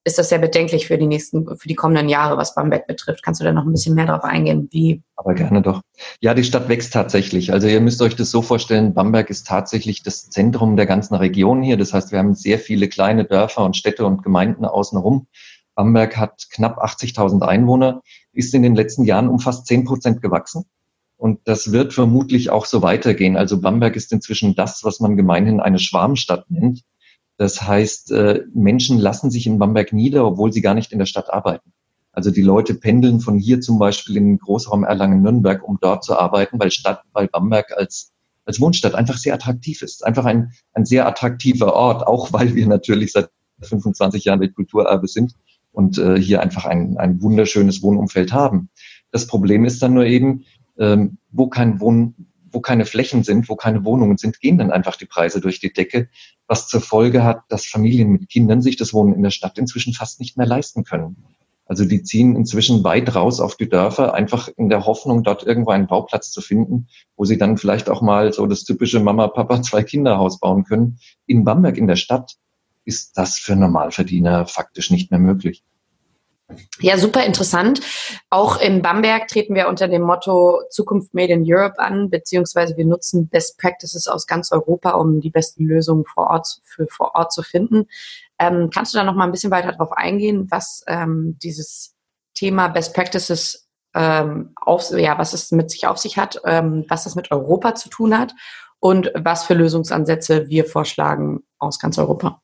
ist 0.08 0.18
das 0.18 0.30
sehr 0.30 0.38
bedenklich 0.38 0.86
für 0.86 0.96
die 0.96 1.06
nächsten, 1.06 1.46
für 1.56 1.68
die 1.68 1.74
kommenden 1.74 2.08
Jahre, 2.08 2.36
was 2.36 2.54
Bamberg 2.54 2.86
betrifft. 2.86 3.22
Kannst 3.22 3.40
du 3.40 3.44
da 3.44 3.52
noch 3.52 3.64
ein 3.64 3.72
bisschen 3.72 3.94
mehr 3.94 4.06
darauf 4.06 4.24
eingehen? 4.24 4.68
Wie? 4.70 5.02
Aber 5.16 5.34
gerne 5.34 5.60
doch. 5.60 5.82
Ja, 6.20 6.34
die 6.34 6.44
Stadt 6.44 6.68
wächst 6.68 6.92
tatsächlich. 6.92 7.52
Also 7.52 7.68
ihr 7.68 7.80
müsst 7.80 8.00
euch 8.00 8.16
das 8.16 8.30
so 8.30 8.40
vorstellen, 8.40 8.94
Bamberg 8.94 9.28
ist 9.28 9.46
tatsächlich 9.46 10.02
das 10.02 10.30
Zentrum 10.30 10.76
der 10.76 10.86
ganzen 10.86 11.14
Region 11.14 11.62
hier. 11.62 11.76
Das 11.76 11.92
heißt, 11.92 12.10
wir 12.10 12.18
haben 12.18 12.34
sehr 12.34 12.58
viele 12.58 12.88
kleine 12.88 13.24
Dörfer 13.24 13.64
und 13.64 13.76
Städte 13.76 14.06
und 14.06 14.22
Gemeinden 14.22 14.64
außenrum. 14.64 15.26
Bamberg 15.78 16.16
hat 16.16 16.48
knapp 16.50 16.82
80.000 16.82 17.40
Einwohner, 17.42 18.02
ist 18.32 18.52
in 18.52 18.64
den 18.64 18.74
letzten 18.74 19.04
Jahren 19.04 19.28
um 19.28 19.38
fast 19.38 19.68
10 19.68 19.84
Prozent 19.84 20.20
gewachsen. 20.20 20.64
Und 21.16 21.38
das 21.44 21.70
wird 21.70 21.94
vermutlich 21.94 22.50
auch 22.50 22.66
so 22.66 22.82
weitergehen. 22.82 23.36
Also 23.36 23.60
Bamberg 23.60 23.94
ist 23.94 24.12
inzwischen 24.12 24.56
das, 24.56 24.82
was 24.82 24.98
man 24.98 25.16
gemeinhin 25.16 25.60
eine 25.60 25.78
Schwarmstadt 25.78 26.50
nennt. 26.50 26.82
Das 27.36 27.62
heißt, 27.62 28.10
äh, 28.10 28.42
Menschen 28.52 28.98
lassen 28.98 29.30
sich 29.30 29.46
in 29.46 29.60
Bamberg 29.60 29.92
nieder, 29.92 30.26
obwohl 30.26 30.52
sie 30.52 30.62
gar 30.62 30.74
nicht 30.74 30.90
in 30.90 30.98
der 30.98 31.06
Stadt 31.06 31.32
arbeiten. 31.32 31.72
Also 32.10 32.32
die 32.32 32.42
Leute 32.42 32.74
pendeln 32.74 33.20
von 33.20 33.38
hier 33.38 33.60
zum 33.60 33.78
Beispiel 33.78 34.16
in 34.16 34.26
den 34.26 34.38
Großraum 34.38 34.82
Erlangen-Nürnberg, 34.82 35.62
um 35.62 35.78
dort 35.80 36.02
zu 36.02 36.18
arbeiten, 36.18 36.58
weil 36.58 36.72
Stadt, 36.72 37.02
weil 37.12 37.28
Bamberg 37.28 37.70
als, 37.76 38.10
als 38.44 38.60
Wohnstadt 38.60 38.96
einfach 38.96 39.16
sehr 39.16 39.34
attraktiv 39.34 39.82
ist. 39.82 40.04
Einfach 40.04 40.24
ein, 40.24 40.50
ein 40.72 40.86
sehr 40.86 41.06
attraktiver 41.06 41.74
Ort, 41.74 42.04
auch 42.04 42.32
weil 42.32 42.56
wir 42.56 42.66
natürlich 42.66 43.12
seit 43.12 43.30
25 43.62 44.24
Jahren 44.24 44.40
Weltkulturerbe 44.40 45.06
sind 45.06 45.34
und 45.72 45.98
äh, 45.98 46.20
hier 46.20 46.40
einfach 46.40 46.64
ein, 46.64 46.96
ein 46.98 47.22
wunderschönes 47.22 47.82
Wohnumfeld 47.82 48.32
haben. 48.32 48.70
Das 49.10 49.26
Problem 49.26 49.64
ist 49.64 49.82
dann 49.82 49.94
nur 49.94 50.06
eben, 50.06 50.44
ähm, 50.78 51.18
wo 51.30 51.48
kein 51.48 51.80
Wohn, 51.80 52.14
wo 52.50 52.60
keine 52.60 52.84
Flächen 52.84 53.24
sind, 53.24 53.48
wo 53.48 53.56
keine 53.56 53.84
Wohnungen 53.84 54.16
sind, 54.16 54.40
gehen 54.40 54.58
dann 54.58 54.70
einfach 54.70 54.96
die 54.96 55.06
Preise 55.06 55.40
durch 55.40 55.60
die 55.60 55.72
Decke, 55.72 56.08
was 56.46 56.66
zur 56.68 56.80
Folge 56.80 57.24
hat, 57.24 57.42
dass 57.48 57.66
Familien 57.66 58.10
mit 58.10 58.28
Kindern 58.28 58.62
sich 58.62 58.76
das 58.76 58.92
Wohnen 58.92 59.14
in 59.14 59.22
der 59.22 59.30
Stadt 59.30 59.58
inzwischen 59.58 59.92
fast 59.92 60.20
nicht 60.20 60.36
mehr 60.36 60.46
leisten 60.46 60.84
können. 60.84 61.16
Also 61.68 61.84
die 61.84 62.02
ziehen 62.02 62.34
inzwischen 62.34 62.82
weit 62.82 63.14
raus 63.14 63.40
auf 63.40 63.54
die 63.54 63.68
Dörfer, 63.68 64.14
einfach 64.14 64.48
in 64.56 64.70
der 64.70 64.86
Hoffnung, 64.86 65.22
dort 65.22 65.42
irgendwo 65.42 65.70
einen 65.70 65.86
Bauplatz 65.86 66.30
zu 66.30 66.40
finden, 66.40 66.88
wo 67.14 67.26
sie 67.26 67.36
dann 67.36 67.58
vielleicht 67.58 67.90
auch 67.90 68.00
mal 68.00 68.32
so 68.32 68.46
das 68.46 68.64
typische 68.64 69.00
Mama, 69.00 69.28
Papa, 69.28 69.60
zwei 69.60 69.82
Kinderhaus 69.82 70.40
bauen 70.40 70.64
können. 70.64 70.98
In 71.26 71.44
Bamberg 71.44 71.76
in 71.76 71.86
der 71.86 71.96
Stadt 71.96 72.36
ist 72.88 73.18
das 73.18 73.38
für 73.38 73.54
Normalverdiener 73.54 74.46
faktisch 74.46 74.90
nicht 74.90 75.10
mehr 75.10 75.20
möglich. 75.20 75.62
Ja, 76.80 76.96
super 76.96 77.26
interessant. 77.26 77.82
Auch 78.30 78.58
in 78.58 78.80
Bamberg 78.80 79.28
treten 79.28 79.54
wir 79.54 79.68
unter 79.68 79.86
dem 79.86 80.00
Motto 80.00 80.62
Zukunft 80.70 81.12
Made 81.12 81.34
in 81.34 81.44
Europe 81.46 81.78
an, 81.78 82.08
beziehungsweise 82.08 82.78
wir 82.78 82.86
nutzen 82.86 83.28
Best 83.28 83.58
Practices 83.58 84.08
aus 84.08 84.26
ganz 84.26 84.50
Europa, 84.50 84.92
um 84.92 85.20
die 85.20 85.28
besten 85.28 85.66
Lösungen 85.66 86.06
vor 86.06 86.28
Ort, 86.28 86.60
für 86.64 86.86
vor 86.88 87.14
Ort 87.14 87.34
zu 87.34 87.42
finden. 87.42 87.86
Ähm, 88.38 88.70
kannst 88.72 88.94
du 88.94 88.98
da 88.98 89.04
noch 89.04 89.14
mal 89.14 89.24
ein 89.24 89.32
bisschen 89.32 89.50
weiter 89.50 89.72
darauf 89.72 89.92
eingehen, 89.92 90.46
was 90.50 90.82
ähm, 90.86 91.36
dieses 91.42 91.94
Thema 92.32 92.68
Best 92.68 92.94
Practices 92.94 93.68
ähm, 93.94 94.52
auf, 94.56 94.90
ja, 94.92 95.18
was 95.18 95.34
es 95.34 95.52
mit 95.52 95.70
sich 95.70 95.86
auf 95.86 95.98
sich 95.98 96.16
hat, 96.16 96.40
ähm, 96.46 96.86
was 96.88 97.04
das 97.04 97.14
mit 97.14 97.30
Europa 97.30 97.74
zu 97.74 97.90
tun 97.90 98.16
hat 98.16 98.32
und 98.80 99.12
was 99.14 99.44
für 99.44 99.54
Lösungsansätze 99.54 100.48
wir 100.48 100.64
vorschlagen 100.64 101.40
aus 101.58 101.78
ganz 101.78 101.98
Europa? 101.98 102.40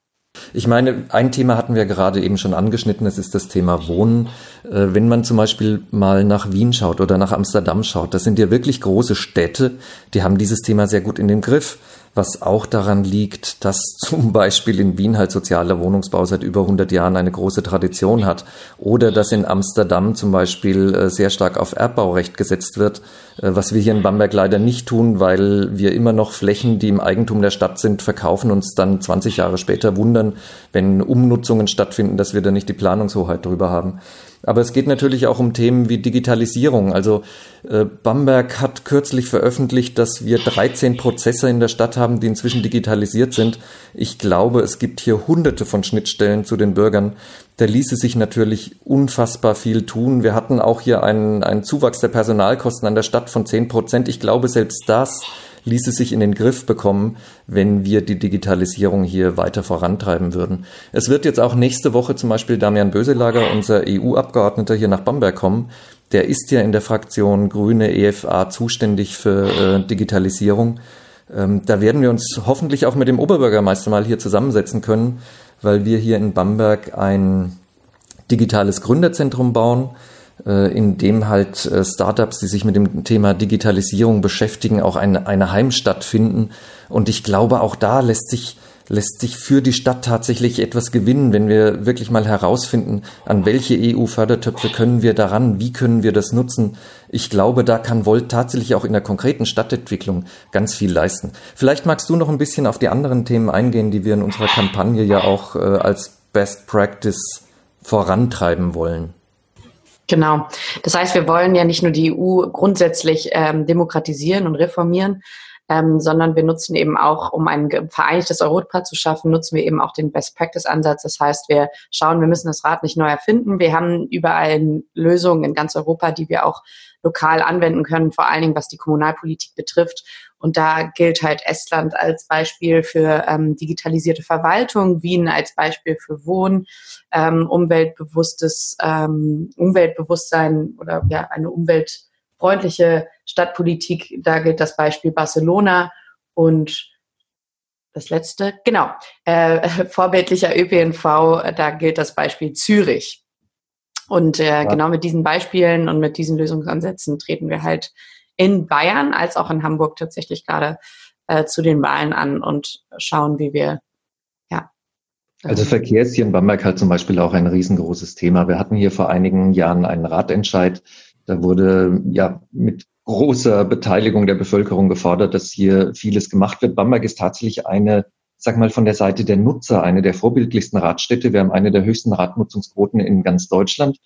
Ich 0.52 0.66
meine, 0.66 1.04
ein 1.08 1.32
Thema 1.32 1.56
hatten 1.56 1.74
wir 1.74 1.84
gerade 1.84 2.22
eben 2.22 2.38
schon 2.38 2.54
angeschnitten, 2.54 3.04
das 3.04 3.18
ist 3.18 3.34
das 3.34 3.48
Thema 3.48 3.88
Wohnen. 3.88 4.28
Äh, 4.64 4.88
wenn 4.92 5.08
man 5.08 5.24
zum 5.24 5.36
Beispiel 5.36 5.82
mal 5.90 6.24
nach 6.24 6.52
Wien 6.52 6.72
schaut 6.72 7.00
oder 7.00 7.18
nach 7.18 7.32
Amsterdam 7.32 7.82
schaut, 7.82 8.14
das 8.14 8.24
sind 8.24 8.38
ja 8.38 8.50
wirklich 8.50 8.80
große 8.80 9.14
Städte, 9.14 9.72
die 10.12 10.22
haben 10.22 10.38
dieses 10.38 10.60
Thema 10.60 10.86
sehr 10.86 11.00
gut 11.00 11.18
in 11.18 11.28
den 11.28 11.40
Griff 11.40 11.78
was 12.14 12.42
auch 12.42 12.66
daran 12.66 13.04
liegt, 13.04 13.64
dass 13.64 13.78
zum 13.98 14.32
Beispiel 14.32 14.80
in 14.80 14.98
Wien 14.98 15.18
halt 15.18 15.30
sozialer 15.30 15.80
Wohnungsbau 15.80 16.24
seit 16.24 16.42
über 16.42 16.60
100 16.62 16.92
Jahren 16.92 17.16
eine 17.16 17.30
große 17.30 17.62
Tradition 17.62 18.24
hat 18.24 18.44
oder 18.78 19.12
dass 19.12 19.32
in 19.32 19.44
Amsterdam 19.44 20.14
zum 20.14 20.32
Beispiel 20.32 20.94
äh, 20.94 21.10
sehr 21.10 21.30
stark 21.30 21.56
auf 21.58 21.74
Erbbaurecht 21.76 22.36
gesetzt 22.36 22.78
wird, 22.78 23.02
äh, 23.42 23.50
was 23.54 23.74
wir 23.74 23.80
hier 23.80 23.94
in 23.94 24.02
Bamberg 24.02 24.32
leider 24.32 24.58
nicht 24.58 24.86
tun, 24.86 25.20
weil 25.20 25.76
wir 25.76 25.92
immer 25.92 26.12
noch 26.12 26.32
Flächen, 26.32 26.78
die 26.78 26.88
im 26.88 27.00
Eigentum 27.00 27.42
der 27.42 27.50
Stadt 27.50 27.78
sind, 27.78 28.02
verkaufen, 28.02 28.50
uns 28.50 28.74
dann 28.74 29.00
20 29.00 29.38
Jahre 29.38 29.58
später 29.58 29.96
wundern, 29.96 30.34
wenn 30.72 31.02
Umnutzungen 31.02 31.66
stattfinden, 31.66 32.16
dass 32.16 32.34
wir 32.34 32.42
da 32.42 32.50
nicht 32.50 32.68
die 32.68 32.74
Planungshoheit 32.74 33.44
drüber 33.44 33.70
haben. 33.70 34.00
Aber 34.46 34.60
es 34.60 34.72
geht 34.72 34.86
natürlich 34.86 35.26
auch 35.26 35.38
um 35.38 35.52
Themen 35.52 35.88
wie 35.88 35.98
Digitalisierung. 35.98 36.92
Also 36.92 37.22
äh, 37.68 37.84
Bamberg 37.84 38.60
hat 38.60 38.84
kürzlich 38.84 39.26
veröffentlicht, 39.26 39.98
dass 39.98 40.24
wir 40.24 40.38
13 40.38 40.96
Prozesse 40.96 41.48
in 41.48 41.60
der 41.60 41.68
Stadt 41.68 41.96
haben, 41.96 42.20
die 42.20 42.26
inzwischen 42.26 42.62
digitalisiert 42.62 43.32
sind. 43.32 43.58
Ich 43.94 44.18
glaube, 44.18 44.60
es 44.60 44.78
gibt 44.78 45.00
hier 45.00 45.26
hunderte 45.26 45.64
von 45.64 45.82
Schnittstellen 45.82 46.44
zu 46.44 46.56
den 46.56 46.74
Bürgern. 46.74 47.14
Da 47.56 47.64
ließe 47.64 47.96
sich 47.96 48.16
natürlich 48.16 48.76
unfassbar 48.84 49.54
viel 49.54 49.86
tun. 49.86 50.22
Wir 50.22 50.34
hatten 50.34 50.60
auch 50.60 50.80
hier 50.80 51.02
einen, 51.02 51.42
einen 51.42 51.64
Zuwachs 51.64 52.00
der 52.00 52.08
Personalkosten 52.08 52.86
an 52.86 52.94
der 52.94 53.02
Stadt 53.02 53.30
von 53.30 53.46
10 53.46 53.68
Prozent. 53.68 54.08
Ich 54.08 54.20
glaube, 54.20 54.48
selbst 54.48 54.84
das 54.86 55.22
ließe 55.64 55.92
sich 55.92 56.12
in 56.12 56.20
den 56.20 56.34
Griff 56.34 56.66
bekommen, 56.66 57.16
wenn 57.46 57.84
wir 57.84 58.04
die 58.04 58.18
Digitalisierung 58.18 59.04
hier 59.04 59.36
weiter 59.36 59.62
vorantreiben 59.62 60.34
würden. 60.34 60.66
Es 60.92 61.08
wird 61.08 61.24
jetzt 61.24 61.40
auch 61.40 61.54
nächste 61.54 61.92
Woche 61.92 62.14
zum 62.16 62.28
Beispiel 62.28 62.58
Damian 62.58 62.90
Böselager, 62.90 63.50
unser 63.52 63.84
EU-Abgeordneter, 63.86 64.74
hier 64.74 64.88
nach 64.88 65.00
Bamberg 65.00 65.34
kommen. 65.34 65.70
Der 66.12 66.28
ist 66.28 66.50
ja 66.50 66.60
in 66.60 66.72
der 66.72 66.80
Fraktion 66.80 67.48
Grüne 67.48 67.94
EFA 67.94 68.50
zuständig 68.50 69.16
für 69.16 69.48
äh, 69.48 69.86
Digitalisierung. 69.86 70.80
Ähm, 71.34 71.62
da 71.64 71.80
werden 71.80 72.02
wir 72.02 72.10
uns 72.10 72.40
hoffentlich 72.46 72.86
auch 72.86 72.94
mit 72.94 73.08
dem 73.08 73.18
Oberbürgermeister 73.18 73.90
mal 73.90 74.04
hier 74.04 74.18
zusammensetzen 74.18 74.82
können, 74.82 75.20
weil 75.62 75.84
wir 75.84 75.98
hier 75.98 76.18
in 76.18 76.34
Bamberg 76.34 76.96
ein 76.96 77.58
digitales 78.30 78.80
Gründerzentrum 78.82 79.52
bauen 79.52 79.90
in 80.76 80.98
dem 80.98 81.28
halt 81.28 81.64
äh, 81.66 81.84
Startups, 81.84 82.38
die 82.38 82.48
sich 82.48 82.64
mit 82.64 82.76
dem 82.76 83.04
Thema 83.04 83.34
Digitalisierung 83.34 84.20
beschäftigen, 84.20 84.82
auch 84.82 84.96
eine, 84.96 85.26
eine 85.26 85.52
Heimstatt 85.52 86.04
finden. 86.04 86.50
Und 86.88 87.08
ich 87.08 87.22
glaube, 87.22 87.60
auch 87.60 87.76
da 87.76 88.00
lässt 88.00 88.30
sich 88.30 88.56
lässt 88.88 89.20
sich 89.20 89.36
für 89.36 89.62
die 89.62 89.72
Stadt 89.72 90.04
tatsächlich 90.04 90.60
etwas 90.60 90.92
gewinnen, 90.92 91.32
wenn 91.32 91.48
wir 91.48 91.86
wirklich 91.86 92.10
mal 92.10 92.26
herausfinden, 92.26 93.02
an 93.24 93.46
welche 93.46 93.78
EU-Fördertöpfe 93.78 94.68
können 94.68 95.02
wir 95.02 95.14
daran, 95.14 95.58
wie 95.58 95.72
können 95.72 96.02
wir 96.02 96.12
das 96.12 96.32
nutzen. 96.32 96.76
Ich 97.08 97.30
glaube, 97.30 97.64
da 97.64 97.78
kann 97.78 98.06
Volt 98.06 98.30
tatsächlich 98.30 98.74
auch 98.74 98.84
in 98.84 98.92
der 98.92 99.00
konkreten 99.00 99.46
Stadtentwicklung 99.46 100.24
ganz 100.52 100.74
viel 100.74 100.92
leisten. 100.92 101.32
Vielleicht 101.54 101.86
magst 101.86 102.10
du 102.10 102.16
noch 102.16 102.28
ein 102.28 102.38
bisschen 102.38 102.66
auf 102.66 102.78
die 102.78 102.88
anderen 102.88 103.24
Themen 103.24 103.48
eingehen, 103.48 103.90
die 103.90 104.04
wir 104.04 104.14
in 104.14 104.22
unserer 104.22 104.48
Kampagne 104.48 105.02
ja 105.02 105.22
auch 105.22 105.56
äh, 105.56 105.60
als 105.60 106.18
Best 106.32 106.66
Practice 106.66 107.42
vorantreiben 107.82 108.74
wollen. 108.74 109.14
Genau. 110.06 110.48
Das 110.82 110.94
heißt, 110.94 111.14
wir 111.14 111.26
wollen 111.26 111.54
ja 111.54 111.64
nicht 111.64 111.82
nur 111.82 111.92
die 111.92 112.12
EU 112.12 112.46
grundsätzlich 112.50 113.30
ähm, 113.32 113.66
demokratisieren 113.66 114.46
und 114.46 114.54
reformieren, 114.54 115.22
ähm, 115.68 116.00
sondern 116.00 116.36
wir 116.36 116.42
nutzen 116.42 116.74
eben 116.74 116.96
auch, 116.96 117.32
um 117.32 117.48
ein 117.48 117.70
vereinigtes 117.90 118.40
Europa 118.40 118.84
zu 118.84 118.94
schaffen, 118.94 119.30
nutzen 119.30 119.56
wir 119.56 119.64
eben 119.64 119.80
auch 119.80 119.92
den 119.92 120.12
Best-Practice-Ansatz. 120.12 121.02
Das 121.02 121.18
heißt, 121.18 121.48
wir 121.48 121.70
schauen, 121.90 122.20
wir 122.20 122.28
müssen 122.28 122.48
das 122.48 122.64
Rad 122.64 122.82
nicht 122.82 122.96
neu 122.96 123.08
erfinden. 123.08 123.58
Wir 123.58 123.72
haben 123.72 124.06
überall 124.08 124.82
Lösungen 124.94 125.44
in 125.44 125.54
ganz 125.54 125.74
Europa, 125.74 126.10
die 126.10 126.28
wir 126.28 126.44
auch 126.44 126.62
lokal 127.02 127.42
anwenden 127.42 127.84
können, 127.84 128.12
vor 128.12 128.28
allen 128.28 128.42
Dingen 128.42 128.54
was 128.54 128.68
die 128.68 128.76
Kommunalpolitik 128.76 129.54
betrifft. 129.54 130.04
Und 130.38 130.56
da 130.56 130.90
gilt 130.94 131.22
halt 131.22 131.42
Estland 131.46 131.96
als 131.96 132.26
Beispiel 132.26 132.82
für 132.82 133.24
ähm, 133.26 133.56
digitalisierte 133.56 134.22
Verwaltung, 134.22 135.02
Wien 135.02 135.28
als 135.28 135.54
Beispiel 135.54 135.96
für 135.98 136.26
Wohn, 136.26 136.66
ähm, 137.12 137.48
umweltbewusstes 137.48 138.76
ähm, 138.82 139.50
Umweltbewusstsein 139.56 140.74
oder 140.78 141.02
ja 141.08 141.28
eine 141.30 141.50
umweltfreundliche 142.38 143.08
Stadtpolitik. 143.24 144.18
Da 144.22 144.40
gilt 144.40 144.60
das 144.60 144.76
Beispiel 144.76 145.12
Barcelona 145.12 145.92
und 146.34 146.90
das 147.92 148.10
letzte, 148.10 148.54
genau, 148.64 148.90
äh, 149.24 149.68
vorbildlicher 149.88 150.56
ÖPNV, 150.56 151.02
da 151.56 151.70
gilt 151.70 151.98
das 151.98 152.14
Beispiel 152.14 152.52
Zürich. 152.52 153.22
Und 154.08 154.38
äh, 154.38 154.44
ja. 154.44 154.64
genau 154.64 154.88
mit 154.88 155.04
diesen 155.04 155.22
Beispielen 155.22 155.88
und 155.88 155.98
mit 155.98 156.18
diesen 156.18 156.36
Lösungsansätzen 156.36 157.18
treten 157.18 157.48
wir 157.48 157.62
halt 157.62 157.92
in 158.36 158.66
Bayern 158.66 159.14
als 159.14 159.36
auch 159.36 159.50
in 159.50 159.62
Hamburg 159.62 159.96
tatsächlich 159.96 160.44
gerade 160.44 160.78
äh, 161.28 161.44
zu 161.44 161.62
den 161.62 161.80
Wahlen 161.82 162.12
an 162.12 162.42
und 162.42 162.84
schauen, 162.98 163.38
wie 163.38 163.54
wir, 163.54 163.80
ja. 164.50 164.70
Also 165.42 165.64
Verkehr 165.64 166.02
ist 166.02 166.14
hier 166.14 166.26
in 166.26 166.32
Bamberg 166.32 166.64
halt 166.64 166.78
zum 166.78 166.88
Beispiel 166.88 167.18
auch 167.18 167.32
ein 167.32 167.46
riesengroßes 167.46 168.14
Thema. 168.14 168.46
Wir 168.48 168.58
hatten 168.58 168.76
hier 168.76 168.90
vor 168.90 169.08
einigen 169.08 169.52
Jahren 169.52 169.86
einen 169.86 170.04
Ratentscheid. 170.04 170.82
Da 171.26 171.42
wurde 171.42 172.02
ja 172.10 172.42
mit 172.52 172.86
großer 173.04 173.64
Beteiligung 173.64 174.26
der 174.26 174.34
Bevölkerung 174.34 174.88
gefordert, 174.88 175.34
dass 175.34 175.50
hier 175.50 175.94
vieles 175.94 176.30
gemacht 176.30 176.62
wird. 176.62 176.74
Bamberg 176.74 177.04
ist 177.04 177.18
tatsächlich 177.18 177.66
eine 177.66 178.06
sag 178.44 178.58
mal, 178.58 178.70
von 178.70 178.84
der 178.84 178.94
Seite 178.94 179.24
der 179.24 179.38
Nutzer 179.38 179.82
eine 179.82 180.02
der 180.02 180.14
vorbildlichsten 180.14 180.76
Radstädte. 180.76 181.32
Wir 181.32 181.40
haben 181.40 181.50
eine 181.50 181.70
der 181.70 181.84
höchsten 181.84 182.12
Radnutzungsquoten 182.12 183.00
in 183.00 183.22
ganz 183.22 183.48
Deutschland, 183.48 183.98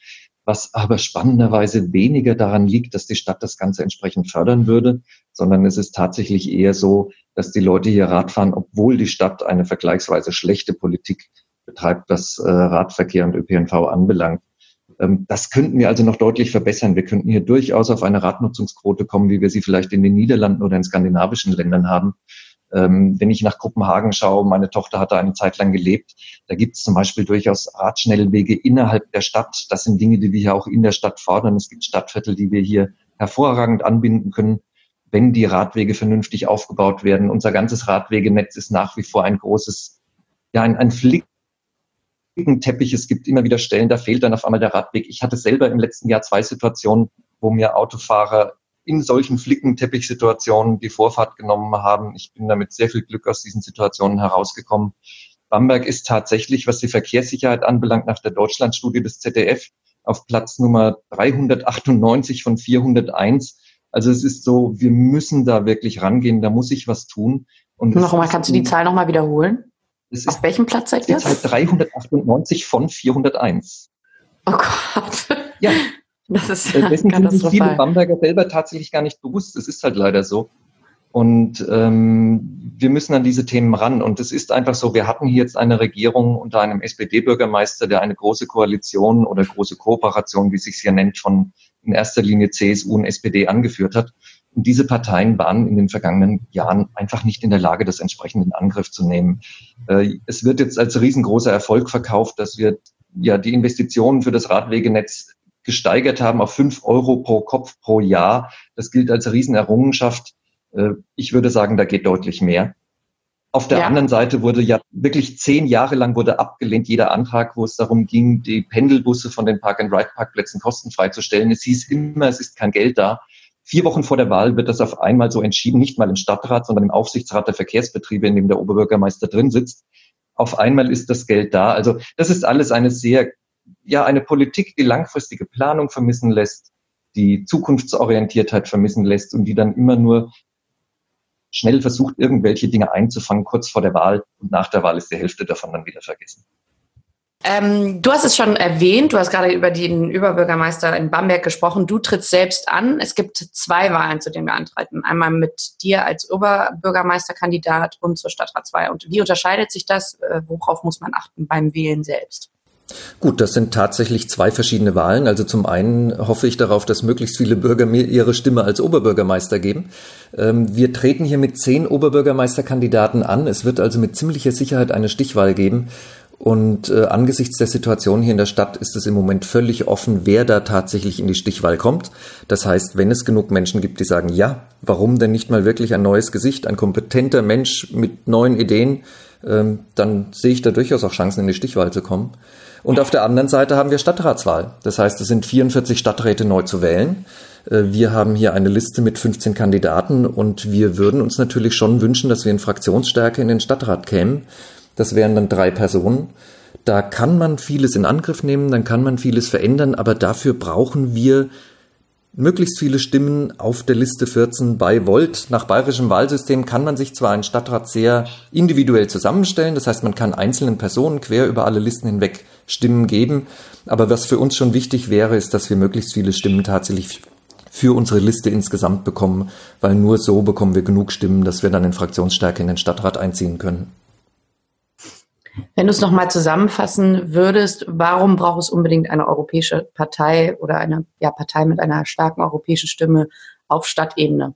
was 0.44 0.72
aber 0.74 0.98
spannenderweise 0.98 1.92
weniger 1.92 2.36
daran 2.36 2.66
liegt, 2.66 2.94
dass 2.94 3.06
die 3.06 3.16
Stadt 3.16 3.42
das 3.42 3.58
Ganze 3.58 3.82
entsprechend 3.82 4.30
fördern 4.30 4.66
würde, 4.66 5.02
sondern 5.32 5.66
es 5.66 5.76
ist 5.76 5.94
tatsächlich 5.94 6.50
eher 6.50 6.72
so, 6.72 7.10
dass 7.34 7.50
die 7.50 7.60
Leute 7.60 7.90
hier 7.90 8.06
Radfahren, 8.06 8.54
obwohl 8.54 8.96
die 8.96 9.08
Stadt 9.08 9.44
eine 9.44 9.64
vergleichsweise 9.64 10.32
schlechte 10.32 10.72
Politik 10.72 11.28
betreibt, 11.66 12.08
was 12.08 12.38
äh, 12.38 12.48
Radverkehr 12.48 13.24
und 13.24 13.34
ÖPNV 13.34 13.72
anbelangt. 13.72 14.40
Ähm, 15.00 15.26
das 15.28 15.50
könnten 15.50 15.78
wir 15.78 15.88
also 15.88 16.02
noch 16.04 16.16
deutlich 16.16 16.50
verbessern. 16.50 16.96
Wir 16.96 17.04
könnten 17.04 17.30
hier 17.30 17.40
durchaus 17.40 17.90
auf 17.90 18.02
eine 18.02 18.22
Radnutzungsquote 18.22 19.04
kommen, 19.04 19.30
wie 19.30 19.40
wir 19.40 19.50
sie 19.50 19.62
vielleicht 19.62 19.92
in 19.92 20.02
den 20.02 20.14
Niederlanden 20.14 20.62
oder 20.62 20.76
in 20.76 20.84
skandinavischen 20.84 21.52
Ländern 21.52 21.88
haben. 21.88 22.14
Ähm, 22.72 23.18
wenn 23.18 23.30
ich 23.30 23.42
nach 23.42 23.58
Kopenhagen 23.58 24.12
schaue, 24.12 24.44
meine 24.44 24.68
Tochter 24.68 24.98
hat 24.98 25.12
da 25.12 25.18
eine 25.18 25.32
Zeit 25.32 25.56
lang 25.58 25.72
gelebt, 25.72 26.14
da 26.48 26.54
gibt 26.54 26.76
es 26.76 26.82
zum 26.82 26.94
Beispiel 26.94 27.24
durchaus 27.24 27.72
Radschnellwege 27.74 28.54
innerhalb 28.54 29.10
der 29.12 29.22
Stadt. 29.22 29.66
Das 29.70 29.84
sind 29.84 30.00
Dinge, 30.00 30.18
die 30.18 30.32
wir 30.32 30.40
hier 30.40 30.54
auch 30.54 30.66
in 30.66 30.82
der 30.82 30.92
Stadt 30.92 31.20
fordern. 31.20 31.56
Es 31.56 31.70
gibt 31.70 31.84
Stadtviertel, 31.84 32.34
die 32.34 32.50
wir 32.50 32.60
hier 32.60 32.92
hervorragend 33.16 33.84
anbinden 33.84 34.30
können, 34.30 34.60
wenn 35.10 35.32
die 35.32 35.46
Radwege 35.46 35.94
vernünftig 35.94 36.46
aufgebaut 36.46 37.04
werden. 37.04 37.30
Unser 37.30 37.52
ganzes 37.52 37.88
Radwegenetz 37.88 38.56
ist 38.56 38.70
nach 38.70 38.96
wie 38.98 39.02
vor 39.02 39.24
ein 39.24 39.38
großes, 39.38 40.02
ja, 40.52 40.62
ein, 40.62 40.76
ein 40.76 40.90
Flickenteppich. 42.38 42.92
Es 42.92 43.08
gibt 43.08 43.26
immer 43.26 43.42
wieder 43.42 43.58
Stellen, 43.58 43.88
da 43.88 43.96
fehlt 43.96 44.22
dann 44.22 44.32
auf 44.32 44.44
einmal 44.44 44.60
der 44.60 44.72
Radweg. 44.72 45.06
Ich 45.08 45.22
hatte 45.22 45.36
selber 45.36 45.68
im 45.68 45.80
letzten 45.80 46.08
Jahr 46.08 46.22
zwei 46.22 46.40
Situationen, 46.40 47.10
wo 47.40 47.50
mir 47.50 47.76
Autofahrer 47.76 48.52
in 48.84 49.02
solchen 49.02 49.38
Flickenteppichsituationen 49.38 50.78
die 50.78 50.88
Vorfahrt 50.88 51.36
genommen 51.36 51.74
haben. 51.74 52.14
Ich 52.14 52.32
bin 52.32 52.48
damit 52.48 52.72
sehr 52.72 52.88
viel 52.88 53.02
Glück 53.02 53.26
aus 53.26 53.42
diesen 53.42 53.60
Situationen 53.60 54.20
herausgekommen. 54.20 54.92
Bamberg 55.48 55.84
ist 55.84 56.06
tatsächlich, 56.06 56.68
was 56.68 56.78
die 56.78 56.88
Verkehrssicherheit 56.88 57.64
anbelangt, 57.64 58.06
nach 58.06 58.20
der 58.20 58.30
Deutschlandstudie 58.30 59.02
des 59.02 59.18
ZDF 59.18 59.68
auf 60.04 60.26
Platz 60.26 60.60
Nummer 60.60 60.98
398 61.10 62.44
von 62.44 62.56
401. 62.56 63.58
Also 63.90 64.10
es 64.12 64.22
ist 64.22 64.44
so, 64.44 64.74
wir 64.76 64.90
müssen 64.90 65.44
da 65.44 65.66
wirklich 65.66 66.02
rangehen, 66.02 66.40
da 66.40 66.50
muss 66.50 66.70
ich 66.70 66.86
was 66.86 67.08
tun. 67.08 67.46
Und 67.76 67.96
nochmal, 67.96 68.28
kannst 68.28 68.48
du 68.48 68.52
die 68.52 68.62
Zahl 68.62 68.84
nochmal 68.84 69.08
wiederholen? 69.08 69.64
Auf 70.26 70.42
welchem 70.42 70.66
Platz 70.66 70.90
seid 70.90 71.08
ihr? 71.08 71.16
Die 71.16 71.22
Zahl 71.22 71.36
398 71.42 72.66
von 72.66 72.88
401. 72.88 73.90
Oh 74.46 74.52
Gott. 74.52 75.28
Ja, 75.60 75.72
das 76.28 76.48
ist 76.48 76.72
ja 76.72 76.88
Dessen 76.88 77.10
sind 77.10 77.30
sich 77.30 77.48
viele 77.50 77.74
Bamberger 77.74 78.16
selber 78.16 78.48
tatsächlich 78.48 78.90
gar 78.90 79.02
nicht 79.02 79.20
bewusst. 79.20 79.56
Es 79.56 79.68
ist 79.68 79.82
halt 79.82 79.96
leider 79.96 80.22
so. 80.22 80.50
Und 81.10 81.66
ähm, 81.70 82.72
wir 82.76 82.90
müssen 82.90 83.14
an 83.14 83.24
diese 83.24 83.46
Themen 83.46 83.74
ran. 83.74 84.02
Und 84.02 84.20
es 84.20 84.30
ist 84.30 84.52
einfach 84.52 84.74
so, 84.74 84.94
wir 84.94 85.06
hatten 85.06 85.26
hier 85.26 85.42
jetzt 85.42 85.56
eine 85.56 85.80
Regierung 85.80 86.36
unter 86.36 86.60
einem 86.60 86.82
SPD-Bürgermeister, 86.82 87.86
der 87.86 88.02
eine 88.02 88.14
große 88.14 88.46
Koalition 88.46 89.26
oder 89.26 89.44
große 89.44 89.76
Kooperation, 89.76 90.52
wie 90.52 90.56
es 90.56 90.64
sich 90.64 90.76
hier 90.76 90.92
nennt, 90.92 91.18
von 91.18 91.52
in 91.82 91.92
erster 91.92 92.22
Linie 92.22 92.50
CSU 92.50 92.94
und 92.94 93.04
SPD 93.04 93.48
angeführt 93.48 93.94
hat. 93.94 94.12
Und 94.58 94.66
diese 94.66 94.88
Parteien 94.88 95.38
waren 95.38 95.68
in 95.68 95.76
den 95.76 95.88
vergangenen 95.88 96.48
Jahren 96.50 96.88
einfach 96.94 97.22
nicht 97.22 97.44
in 97.44 97.50
der 97.50 97.60
Lage, 97.60 97.84
das 97.84 98.00
entsprechend 98.00 98.44
in 98.44 98.52
Angriff 98.52 98.90
zu 98.90 99.06
nehmen. 99.06 99.40
Äh, 99.86 100.18
es 100.26 100.42
wird 100.42 100.58
jetzt 100.58 100.80
als 100.80 101.00
riesengroßer 101.00 101.52
Erfolg 101.52 101.88
verkauft, 101.88 102.40
dass 102.40 102.58
wir 102.58 102.76
ja 103.14 103.38
die 103.38 103.54
Investitionen 103.54 104.22
für 104.22 104.32
das 104.32 104.50
Radwegenetz 104.50 105.28
gesteigert 105.62 106.20
haben 106.20 106.40
auf 106.42 106.54
fünf 106.54 106.82
Euro 106.82 107.18
pro 107.18 107.42
Kopf 107.42 107.80
pro 107.80 108.00
Jahr. 108.00 108.52
Das 108.74 108.90
gilt 108.90 109.12
als 109.12 109.30
Riesenerrungenschaft. 109.30 110.34
Äh, 110.72 110.94
ich 111.14 111.32
würde 111.32 111.50
sagen, 111.50 111.76
da 111.76 111.84
geht 111.84 112.04
deutlich 112.04 112.42
mehr. 112.42 112.74
Auf 113.52 113.68
der 113.68 113.78
ja. 113.78 113.86
anderen 113.86 114.08
Seite 114.08 114.42
wurde 114.42 114.60
ja 114.60 114.80
wirklich 114.90 115.38
zehn 115.38 115.66
Jahre 115.66 115.94
lang 115.94 116.16
wurde 116.16 116.40
abgelehnt 116.40 116.88
jeder 116.88 117.12
Antrag, 117.12 117.56
wo 117.56 117.64
es 117.64 117.76
darum 117.76 118.06
ging, 118.06 118.42
die 118.42 118.62
Pendelbusse 118.62 119.30
von 119.30 119.46
den 119.46 119.60
Park-and-Ride-Parkplätzen 119.60 120.60
kostenfrei 120.60 121.10
zu 121.10 121.22
stellen. 121.22 121.52
Es 121.52 121.62
hieß 121.62 121.92
immer, 121.92 122.26
es 122.26 122.40
ist 122.40 122.56
kein 122.56 122.72
Geld 122.72 122.98
da. 122.98 123.20
Vier 123.68 123.84
Wochen 123.84 124.02
vor 124.02 124.16
der 124.16 124.30
Wahl 124.30 124.56
wird 124.56 124.66
das 124.66 124.80
auf 124.80 124.98
einmal 125.02 125.30
so 125.30 125.42
entschieden, 125.42 125.78
nicht 125.78 125.98
mal 125.98 126.08
im 126.08 126.16
Stadtrat, 126.16 126.64
sondern 126.64 126.84
im 126.84 126.90
Aufsichtsrat 126.90 127.48
der 127.48 127.54
Verkehrsbetriebe, 127.54 128.26
in 128.26 128.34
dem 128.34 128.48
der 128.48 128.58
Oberbürgermeister 128.58 129.26
drin 129.26 129.50
sitzt. 129.50 129.84
Auf 130.34 130.58
einmal 130.58 130.90
ist 130.90 131.10
das 131.10 131.26
Geld 131.26 131.52
da. 131.52 131.72
Also 131.72 131.98
das 132.16 132.30
ist 132.30 132.46
alles 132.46 132.72
eine 132.72 132.90
sehr 132.90 133.30
ja 133.84 134.06
eine 134.06 134.22
Politik, 134.22 134.74
die 134.74 134.84
langfristige 134.84 135.44
Planung 135.44 135.90
vermissen 135.90 136.30
lässt, 136.30 136.72
die 137.14 137.44
Zukunftsorientiertheit 137.44 138.68
vermissen 138.68 139.04
lässt 139.04 139.34
und 139.34 139.44
die 139.44 139.54
dann 139.54 139.74
immer 139.74 139.96
nur 139.96 140.32
schnell 141.50 141.82
versucht, 141.82 142.14
irgendwelche 142.16 142.70
Dinge 142.70 142.90
einzufangen, 142.90 143.44
kurz 143.44 143.68
vor 143.68 143.82
der 143.82 143.92
Wahl 143.92 144.24
und 144.38 144.50
nach 144.50 144.70
der 144.70 144.82
Wahl 144.82 144.96
ist 144.96 145.10
die 145.10 145.16
Hälfte 145.16 145.44
davon 145.44 145.72
dann 145.72 145.84
wieder 145.84 146.00
vergessen. 146.00 146.46
Ähm, 147.44 148.02
du 148.02 148.10
hast 148.10 148.24
es 148.24 148.34
schon 148.34 148.56
erwähnt, 148.56 149.12
du 149.12 149.18
hast 149.18 149.30
gerade 149.30 149.52
über 149.52 149.70
den 149.70 150.10
Überbürgermeister 150.10 150.96
in 150.96 151.08
Bamberg 151.10 151.44
gesprochen. 151.44 151.86
Du 151.86 152.00
trittst 152.00 152.30
selbst 152.30 152.68
an. 152.68 152.98
Es 152.98 153.14
gibt 153.14 153.36
zwei 153.36 153.92
Wahlen, 153.92 154.20
zu 154.20 154.30
denen 154.30 154.46
wir 154.46 154.54
antreten. 154.54 155.04
Einmal 155.04 155.30
mit 155.30 155.82
dir 155.82 156.04
als 156.04 156.28
Oberbürgermeisterkandidat 156.30 157.96
und 158.00 158.18
zur 158.18 158.30
Stadtratswahl. 158.30 158.90
Und 158.90 159.06
wie 159.08 159.20
unterscheidet 159.20 159.70
sich 159.70 159.86
das? 159.86 160.14
Äh, 160.14 160.42
worauf 160.48 160.82
muss 160.82 161.00
man 161.00 161.12
achten 161.14 161.46
beim 161.46 161.72
Wählen 161.74 162.02
selbst? 162.02 162.50
Gut, 163.20 163.40
das 163.40 163.52
sind 163.52 163.74
tatsächlich 163.74 164.30
zwei 164.30 164.50
verschiedene 164.50 164.94
Wahlen. 164.94 165.28
Also 165.28 165.44
zum 165.44 165.66
einen 165.66 166.26
hoffe 166.26 166.46
ich 166.46 166.56
darauf, 166.56 166.86
dass 166.86 167.02
möglichst 167.02 167.36
viele 167.36 167.54
Bürger 167.54 167.84
mir 167.84 168.04
ihre 168.04 168.32
Stimme 168.32 168.64
als 168.64 168.80
Oberbürgermeister 168.80 169.58
geben. 169.58 169.90
Ähm, 170.36 170.74
wir 170.74 170.92
treten 170.92 171.24
hier 171.24 171.38
mit 171.38 171.58
zehn 171.58 171.86
Oberbürgermeisterkandidaten 171.86 173.22
an. 173.22 173.46
Es 173.46 173.64
wird 173.64 173.78
also 173.78 173.98
mit 173.98 174.16
ziemlicher 174.16 174.52
Sicherheit 174.52 174.90
eine 174.90 175.08
Stichwahl 175.08 175.54
geben. 175.54 175.88
Und 176.38 176.88
äh, 176.88 177.04
angesichts 177.04 177.58
der 177.58 177.66
Situation 177.66 178.22
hier 178.22 178.30
in 178.30 178.38
der 178.38 178.46
Stadt 178.46 178.76
ist 178.76 178.94
es 178.94 179.06
im 179.06 179.14
Moment 179.14 179.44
völlig 179.44 179.88
offen, 179.88 180.20
wer 180.24 180.44
da 180.44 180.60
tatsächlich 180.60 181.18
in 181.18 181.26
die 181.26 181.34
Stichwahl 181.34 181.76
kommt. 181.76 182.12
Das 182.46 182.64
heißt, 182.64 182.96
wenn 182.96 183.10
es 183.10 183.24
genug 183.24 183.50
Menschen 183.50 183.80
gibt, 183.80 183.98
die 183.98 184.04
sagen, 184.04 184.28
ja, 184.28 184.62
warum 184.80 185.18
denn 185.18 185.32
nicht 185.32 185.50
mal 185.50 185.64
wirklich 185.64 185.94
ein 185.94 186.02
neues 186.02 186.30
Gesicht, 186.30 186.68
ein 186.68 186.76
kompetenter 186.76 187.42
Mensch 187.42 187.92
mit 187.92 188.28
neuen 188.28 188.58
Ideen, 188.58 189.02
ähm, 189.44 189.80
dann 189.96 190.26
sehe 190.32 190.52
ich 190.52 190.62
da 190.62 190.70
durchaus 190.70 191.02
auch 191.02 191.12
Chancen, 191.12 191.40
in 191.40 191.48
die 191.48 191.54
Stichwahl 191.54 191.92
zu 191.92 192.02
kommen. 192.02 192.32
Und 192.84 193.00
auf 193.00 193.10
der 193.10 193.24
anderen 193.24 193.48
Seite 193.48 193.76
haben 193.76 193.90
wir 193.90 193.98
Stadtratswahl. 193.98 194.74
Das 194.84 195.00
heißt, 195.00 195.20
es 195.20 195.26
sind 195.26 195.44
44 195.44 195.98
Stadträte 195.98 196.44
neu 196.44 196.62
zu 196.62 196.82
wählen. 196.82 197.24
Äh, 197.68 197.84
wir 197.90 198.12
haben 198.12 198.36
hier 198.36 198.54
eine 198.54 198.68
Liste 198.68 199.02
mit 199.02 199.18
15 199.18 199.54
Kandidaten 199.54 200.24
und 200.24 200.70
wir 200.70 200.96
würden 200.96 201.20
uns 201.20 201.36
natürlich 201.38 201.74
schon 201.74 202.00
wünschen, 202.00 202.30
dass 202.30 202.44
wir 202.44 202.52
in 202.52 202.60
Fraktionsstärke 202.60 203.42
in 203.42 203.48
den 203.48 203.60
Stadtrat 203.60 204.06
kämen. 204.06 204.42
Das 204.98 205.14
wären 205.14 205.36
dann 205.36 205.48
drei 205.48 205.70
Personen. 205.70 206.30
Da 206.84 207.02
kann 207.02 207.38
man 207.38 207.58
vieles 207.58 207.94
in 207.94 208.04
Angriff 208.04 208.42
nehmen, 208.42 208.72
dann 208.72 208.82
kann 208.82 209.04
man 209.04 209.16
vieles 209.16 209.48
verändern, 209.48 209.94
aber 209.94 210.16
dafür 210.16 210.54
brauchen 210.54 211.14
wir 211.14 211.50
möglichst 212.32 212.80
viele 212.80 212.98
Stimmen 212.98 213.58
auf 213.60 213.84
der 213.84 213.94
Liste 213.94 214.26
14 214.26 214.76
bei 214.76 215.06
Volt. 215.06 215.46
Nach 215.50 215.64
bayerischem 215.64 216.10
Wahlsystem 216.10 216.64
kann 216.64 216.82
man 216.82 216.96
sich 216.96 217.14
zwar 217.14 217.30
ein 217.30 217.44
Stadtrat 217.44 217.88
sehr 217.88 218.26
individuell 218.50 219.06
zusammenstellen, 219.06 219.76
das 219.76 219.86
heißt, 219.86 220.02
man 220.02 220.16
kann 220.16 220.34
einzelnen 220.34 220.78
Personen 220.78 221.20
quer 221.20 221.46
über 221.46 221.64
alle 221.64 221.78
Listen 221.78 222.08
hinweg 222.08 222.44
Stimmen 222.66 223.06
geben, 223.06 223.46
aber 223.86 224.10
was 224.10 224.26
für 224.26 224.38
uns 224.38 224.56
schon 224.56 224.74
wichtig 224.74 225.10
wäre, 225.10 225.36
ist, 225.36 225.54
dass 225.54 225.70
wir 225.70 225.76
möglichst 225.76 226.14
viele 226.14 226.32
Stimmen 226.32 226.64
tatsächlich 226.64 227.22
für 227.70 227.94
unsere 227.94 228.18
Liste 228.18 228.50
insgesamt 228.50 229.04
bekommen, 229.04 229.50
weil 229.80 229.94
nur 229.94 230.18
so 230.18 230.42
bekommen 230.42 230.74
wir 230.74 230.82
genug 230.82 231.12
Stimmen, 231.12 231.44
dass 231.44 231.62
wir 231.62 231.70
dann 231.70 231.84
in 231.84 231.92
Fraktionsstärke 231.92 232.62
in 232.62 232.66
den 232.66 232.76
Stadtrat 232.76 233.16
einziehen 233.16 233.58
können. 233.58 233.92
Wenn 235.74 235.86
du 235.86 235.90
es 235.90 236.00
nochmal 236.00 236.30
zusammenfassen 236.30 237.34
würdest, 237.34 237.84
warum 237.88 238.36
braucht 238.36 238.60
es 238.60 238.70
unbedingt 238.70 239.10
eine 239.10 239.26
europäische 239.26 239.88
Partei 239.94 240.56
oder 240.58 240.78
eine 240.78 241.04
ja, 241.20 241.30
Partei 241.30 241.64
mit 241.64 241.80
einer 241.80 242.06
starken 242.06 242.42
europäischen 242.42 242.88
Stimme 242.88 243.28
auf 243.68 243.86
Stadtebene? 243.86 244.54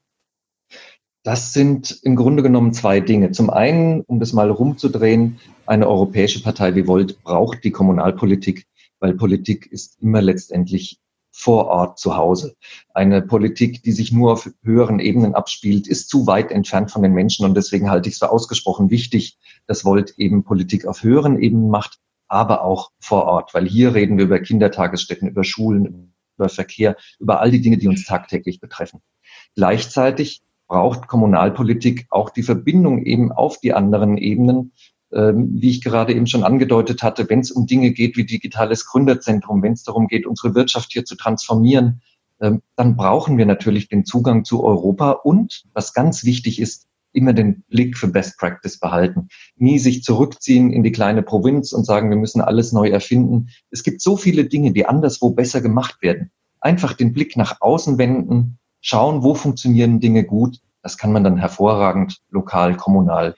Das 1.25 1.53
sind 1.53 2.01
im 2.03 2.17
Grunde 2.17 2.43
genommen 2.43 2.73
zwei 2.73 2.99
Dinge. 2.99 3.31
Zum 3.31 3.51
einen, 3.51 4.01
um 4.03 4.19
das 4.19 4.33
mal 4.33 4.51
rumzudrehen, 4.51 5.39
eine 5.67 5.87
europäische 5.87 6.43
Partei 6.43 6.75
wie 6.75 6.89
Volt 6.89 7.23
braucht 7.23 7.63
die 7.63 7.71
Kommunalpolitik, 7.71 8.67
weil 8.99 9.15
Politik 9.15 9.71
ist 9.71 10.03
immer 10.03 10.21
letztendlich 10.21 10.99
vor 11.33 11.67
Ort 11.67 11.99
zu 11.99 12.17
Hause. 12.17 12.55
Eine 12.95 13.23
Politik, 13.23 13.83
die 13.83 13.93
sich 13.93 14.13
nur 14.13 14.33
auf 14.33 14.51
höheren 14.63 15.01
Ebenen 15.01 15.35
abspielt, 15.35 15.89
ist 15.89 16.11
zu 16.11 16.27
weit 16.27 16.51
entfernt 16.53 16.91
von 16.91 17.03
den 17.03 17.13
Menschen 17.13 17.47
und 17.47 17.57
deswegen 17.57 17.91
halte 17.91 18.09
ich 18.09 18.15
es 18.15 18.19
für 18.19 18.31
ausgesprochen 18.31 18.91
wichtig, 18.91 19.39
dass 19.67 19.85
Volt 19.85 20.15
eben 20.19 20.45
Politik 20.45 20.87
auf 20.87 21.03
höheren 21.03 21.41
Ebenen 21.41 21.71
macht, 21.71 21.99
aber 22.29 22.63
auch 22.63 22.91
vor 23.01 23.25
Ort, 23.25 23.55
weil 23.55 23.67
hier 23.67 23.95
reden 23.95 24.19
wir 24.19 24.27
über 24.27 24.41
Kindertagesstätten, 24.41 25.29
über 25.29 25.43
Schulen, 25.43 26.15
über 26.37 26.49
Verkehr, 26.49 26.97
über 27.19 27.41
all 27.41 27.51
die 27.51 27.61
Dinge, 27.61 27.79
die 27.79 27.89
uns 27.89 28.05
tagtäglich 28.05 28.61
betreffen. 28.61 29.01
Gleichzeitig 29.55 30.43
braucht 30.69 31.09
Kommunalpolitik 31.09 32.07
auch 32.11 32.31
die 32.31 32.43
Verbindung 32.43 33.05
eben 33.05 33.33
auf 33.33 33.59
die 33.59 33.73
anderen 33.73 34.17
Ebenen, 34.17 34.73
wie 35.13 35.71
ich 35.71 35.83
gerade 35.83 36.15
eben 36.15 36.27
schon 36.27 36.43
angedeutet 36.43 37.03
hatte, 37.03 37.29
wenn 37.29 37.41
es 37.41 37.51
um 37.51 37.67
Dinge 37.67 37.91
geht 37.91 38.17
wie 38.17 38.25
digitales 38.25 38.87
Gründerzentrum, 38.87 39.63
wenn 39.63 39.75
es 39.75 39.85
darum 39.85 40.07
geht, 40.07 40.27
unsere 40.27 40.55
Wirtschaft 40.55 40.93
hier 40.93 41.05
zu 41.05 41.17
transformieren, 41.17 42.01
ähm, 42.41 42.63
dann 42.77 42.97
brauchen 42.97 43.39
wir 43.39 43.47
natürlich 43.47 43.89
den 43.89 44.05
Zugang 44.05 44.45
zu 44.45 44.65
Europa 44.65 45.13
und, 45.13 45.65
was 45.75 45.95
ganz 45.95 46.25
wichtig 46.25 46.61
ist, 46.61 46.87
immer 47.13 47.35
den 47.35 47.63
Blick 47.69 47.97
für 47.97 48.09
Best 48.09 48.39
Practice 48.39 48.81
behalten. 48.81 49.29
Nie 49.57 49.79
sich 49.79 50.03
zurückziehen 50.03 50.73
in 50.73 50.83
die 50.83 50.93
kleine 50.93 51.23
Provinz 51.23 51.73
und 51.73 51.85
sagen, 51.85 52.11
wir 52.11 52.17
müssen 52.17 52.41
alles 52.41 52.73
neu 52.73 52.89
erfinden. 52.89 53.51
Es 53.71 53.83
gibt 53.83 54.01
so 54.01 54.17
viele 54.17 54.47
Dinge, 54.47 54.73
die 54.73 54.87
anderswo 54.87 55.31
besser 55.31 55.61
gemacht 55.61 56.01
werden. 56.01 56.31
Einfach 56.61 56.95
den 56.95 57.13
Blick 57.13 57.37
nach 57.37 57.59
außen 57.61 57.99
wenden, 57.99 58.59
schauen, 58.81 59.23
wo 59.23 59.35
funktionieren 59.35 60.01
Dinge 60.01 60.25
gut. 60.25 60.59
Das 60.83 60.97
kann 60.97 61.13
man 61.13 61.23
dann 61.23 61.37
hervorragend 61.37 62.23
lokal, 62.31 62.77
kommunal 62.77 63.35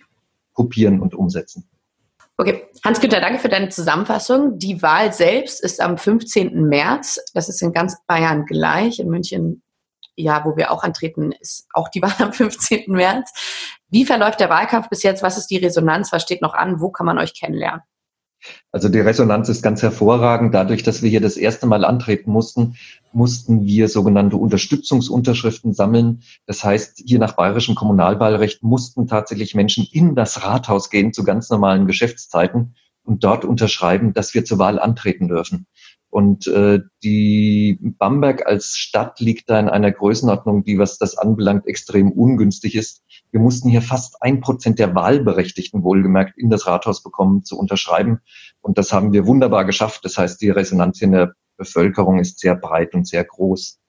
kopieren 0.54 1.00
und 1.00 1.14
umsetzen. 1.14 1.68
Okay, 2.36 2.66
Hans-Günther, 2.84 3.20
danke 3.20 3.38
für 3.38 3.48
deine 3.48 3.68
Zusammenfassung. 3.68 4.58
Die 4.58 4.82
Wahl 4.82 5.12
selbst 5.12 5.62
ist 5.62 5.80
am 5.80 5.96
15. 5.96 6.64
März. 6.64 7.20
Das 7.32 7.48
ist 7.48 7.62
in 7.62 7.72
ganz 7.72 7.96
Bayern 8.08 8.44
gleich. 8.44 8.98
In 8.98 9.08
München, 9.08 9.62
ja, 10.16 10.44
wo 10.44 10.56
wir 10.56 10.72
auch 10.72 10.82
antreten, 10.82 11.30
ist 11.30 11.68
auch 11.72 11.88
die 11.88 12.02
Wahl 12.02 12.14
am 12.18 12.32
15. 12.32 12.84
März. 12.88 13.30
Wie 13.88 14.04
verläuft 14.04 14.40
der 14.40 14.50
Wahlkampf 14.50 14.88
bis 14.88 15.04
jetzt? 15.04 15.22
Was 15.22 15.38
ist 15.38 15.46
die 15.46 15.58
Resonanz? 15.58 16.10
Was 16.12 16.22
steht 16.22 16.42
noch 16.42 16.54
an? 16.54 16.80
Wo 16.80 16.90
kann 16.90 17.06
man 17.06 17.18
euch 17.18 17.38
kennenlernen? 17.38 17.82
Also 18.72 18.88
die 18.88 19.00
Resonanz 19.00 19.48
ist 19.48 19.62
ganz 19.62 19.82
hervorragend. 19.82 20.54
Dadurch, 20.54 20.82
dass 20.82 21.02
wir 21.02 21.10
hier 21.10 21.20
das 21.20 21.36
erste 21.36 21.66
Mal 21.66 21.84
antreten 21.84 22.30
mussten, 22.30 22.76
mussten 23.12 23.64
wir 23.64 23.88
sogenannte 23.88 24.36
Unterstützungsunterschriften 24.36 25.72
sammeln. 25.74 26.22
Das 26.46 26.64
heißt, 26.64 27.02
hier 27.06 27.18
nach 27.18 27.32
bayerischem 27.36 27.74
Kommunalwahlrecht 27.74 28.62
mussten 28.62 29.06
tatsächlich 29.06 29.54
Menschen 29.54 29.86
in 29.90 30.14
das 30.14 30.44
Rathaus 30.44 30.90
gehen 30.90 31.12
zu 31.12 31.24
ganz 31.24 31.50
normalen 31.50 31.86
Geschäftszeiten 31.86 32.74
und 33.04 33.22
dort 33.22 33.44
unterschreiben, 33.44 34.14
dass 34.14 34.34
wir 34.34 34.44
zur 34.44 34.58
Wahl 34.58 34.78
antreten 34.78 35.28
dürfen. 35.28 35.66
Und 36.14 36.46
äh, 36.46 36.78
die 37.02 37.76
Bamberg 37.80 38.46
als 38.46 38.76
Stadt 38.76 39.18
liegt 39.18 39.50
da 39.50 39.58
in 39.58 39.68
einer 39.68 39.90
Größenordnung, 39.90 40.62
die, 40.62 40.78
was 40.78 40.96
das 40.96 41.18
anbelangt, 41.18 41.66
extrem 41.66 42.12
ungünstig 42.12 42.76
ist. 42.76 43.02
Wir 43.32 43.40
mussten 43.40 43.68
hier 43.68 43.82
fast 43.82 44.22
ein 44.22 44.40
Prozent 44.40 44.78
der 44.78 44.94
Wahlberechtigten 44.94 45.82
wohlgemerkt 45.82 46.38
in 46.38 46.50
das 46.50 46.68
Rathaus 46.68 47.02
bekommen 47.02 47.42
zu 47.42 47.58
unterschreiben. 47.58 48.20
Und 48.60 48.78
das 48.78 48.92
haben 48.92 49.12
wir 49.12 49.26
wunderbar 49.26 49.64
geschafft. 49.64 50.04
Das 50.04 50.16
heißt, 50.16 50.40
die 50.40 50.50
Resonanz 50.50 51.02
in 51.02 51.10
der 51.10 51.32
Bevölkerung 51.56 52.20
ist 52.20 52.38
sehr 52.38 52.54
breit 52.54 52.94
und 52.94 53.08
sehr 53.08 53.24
groß. 53.24 53.80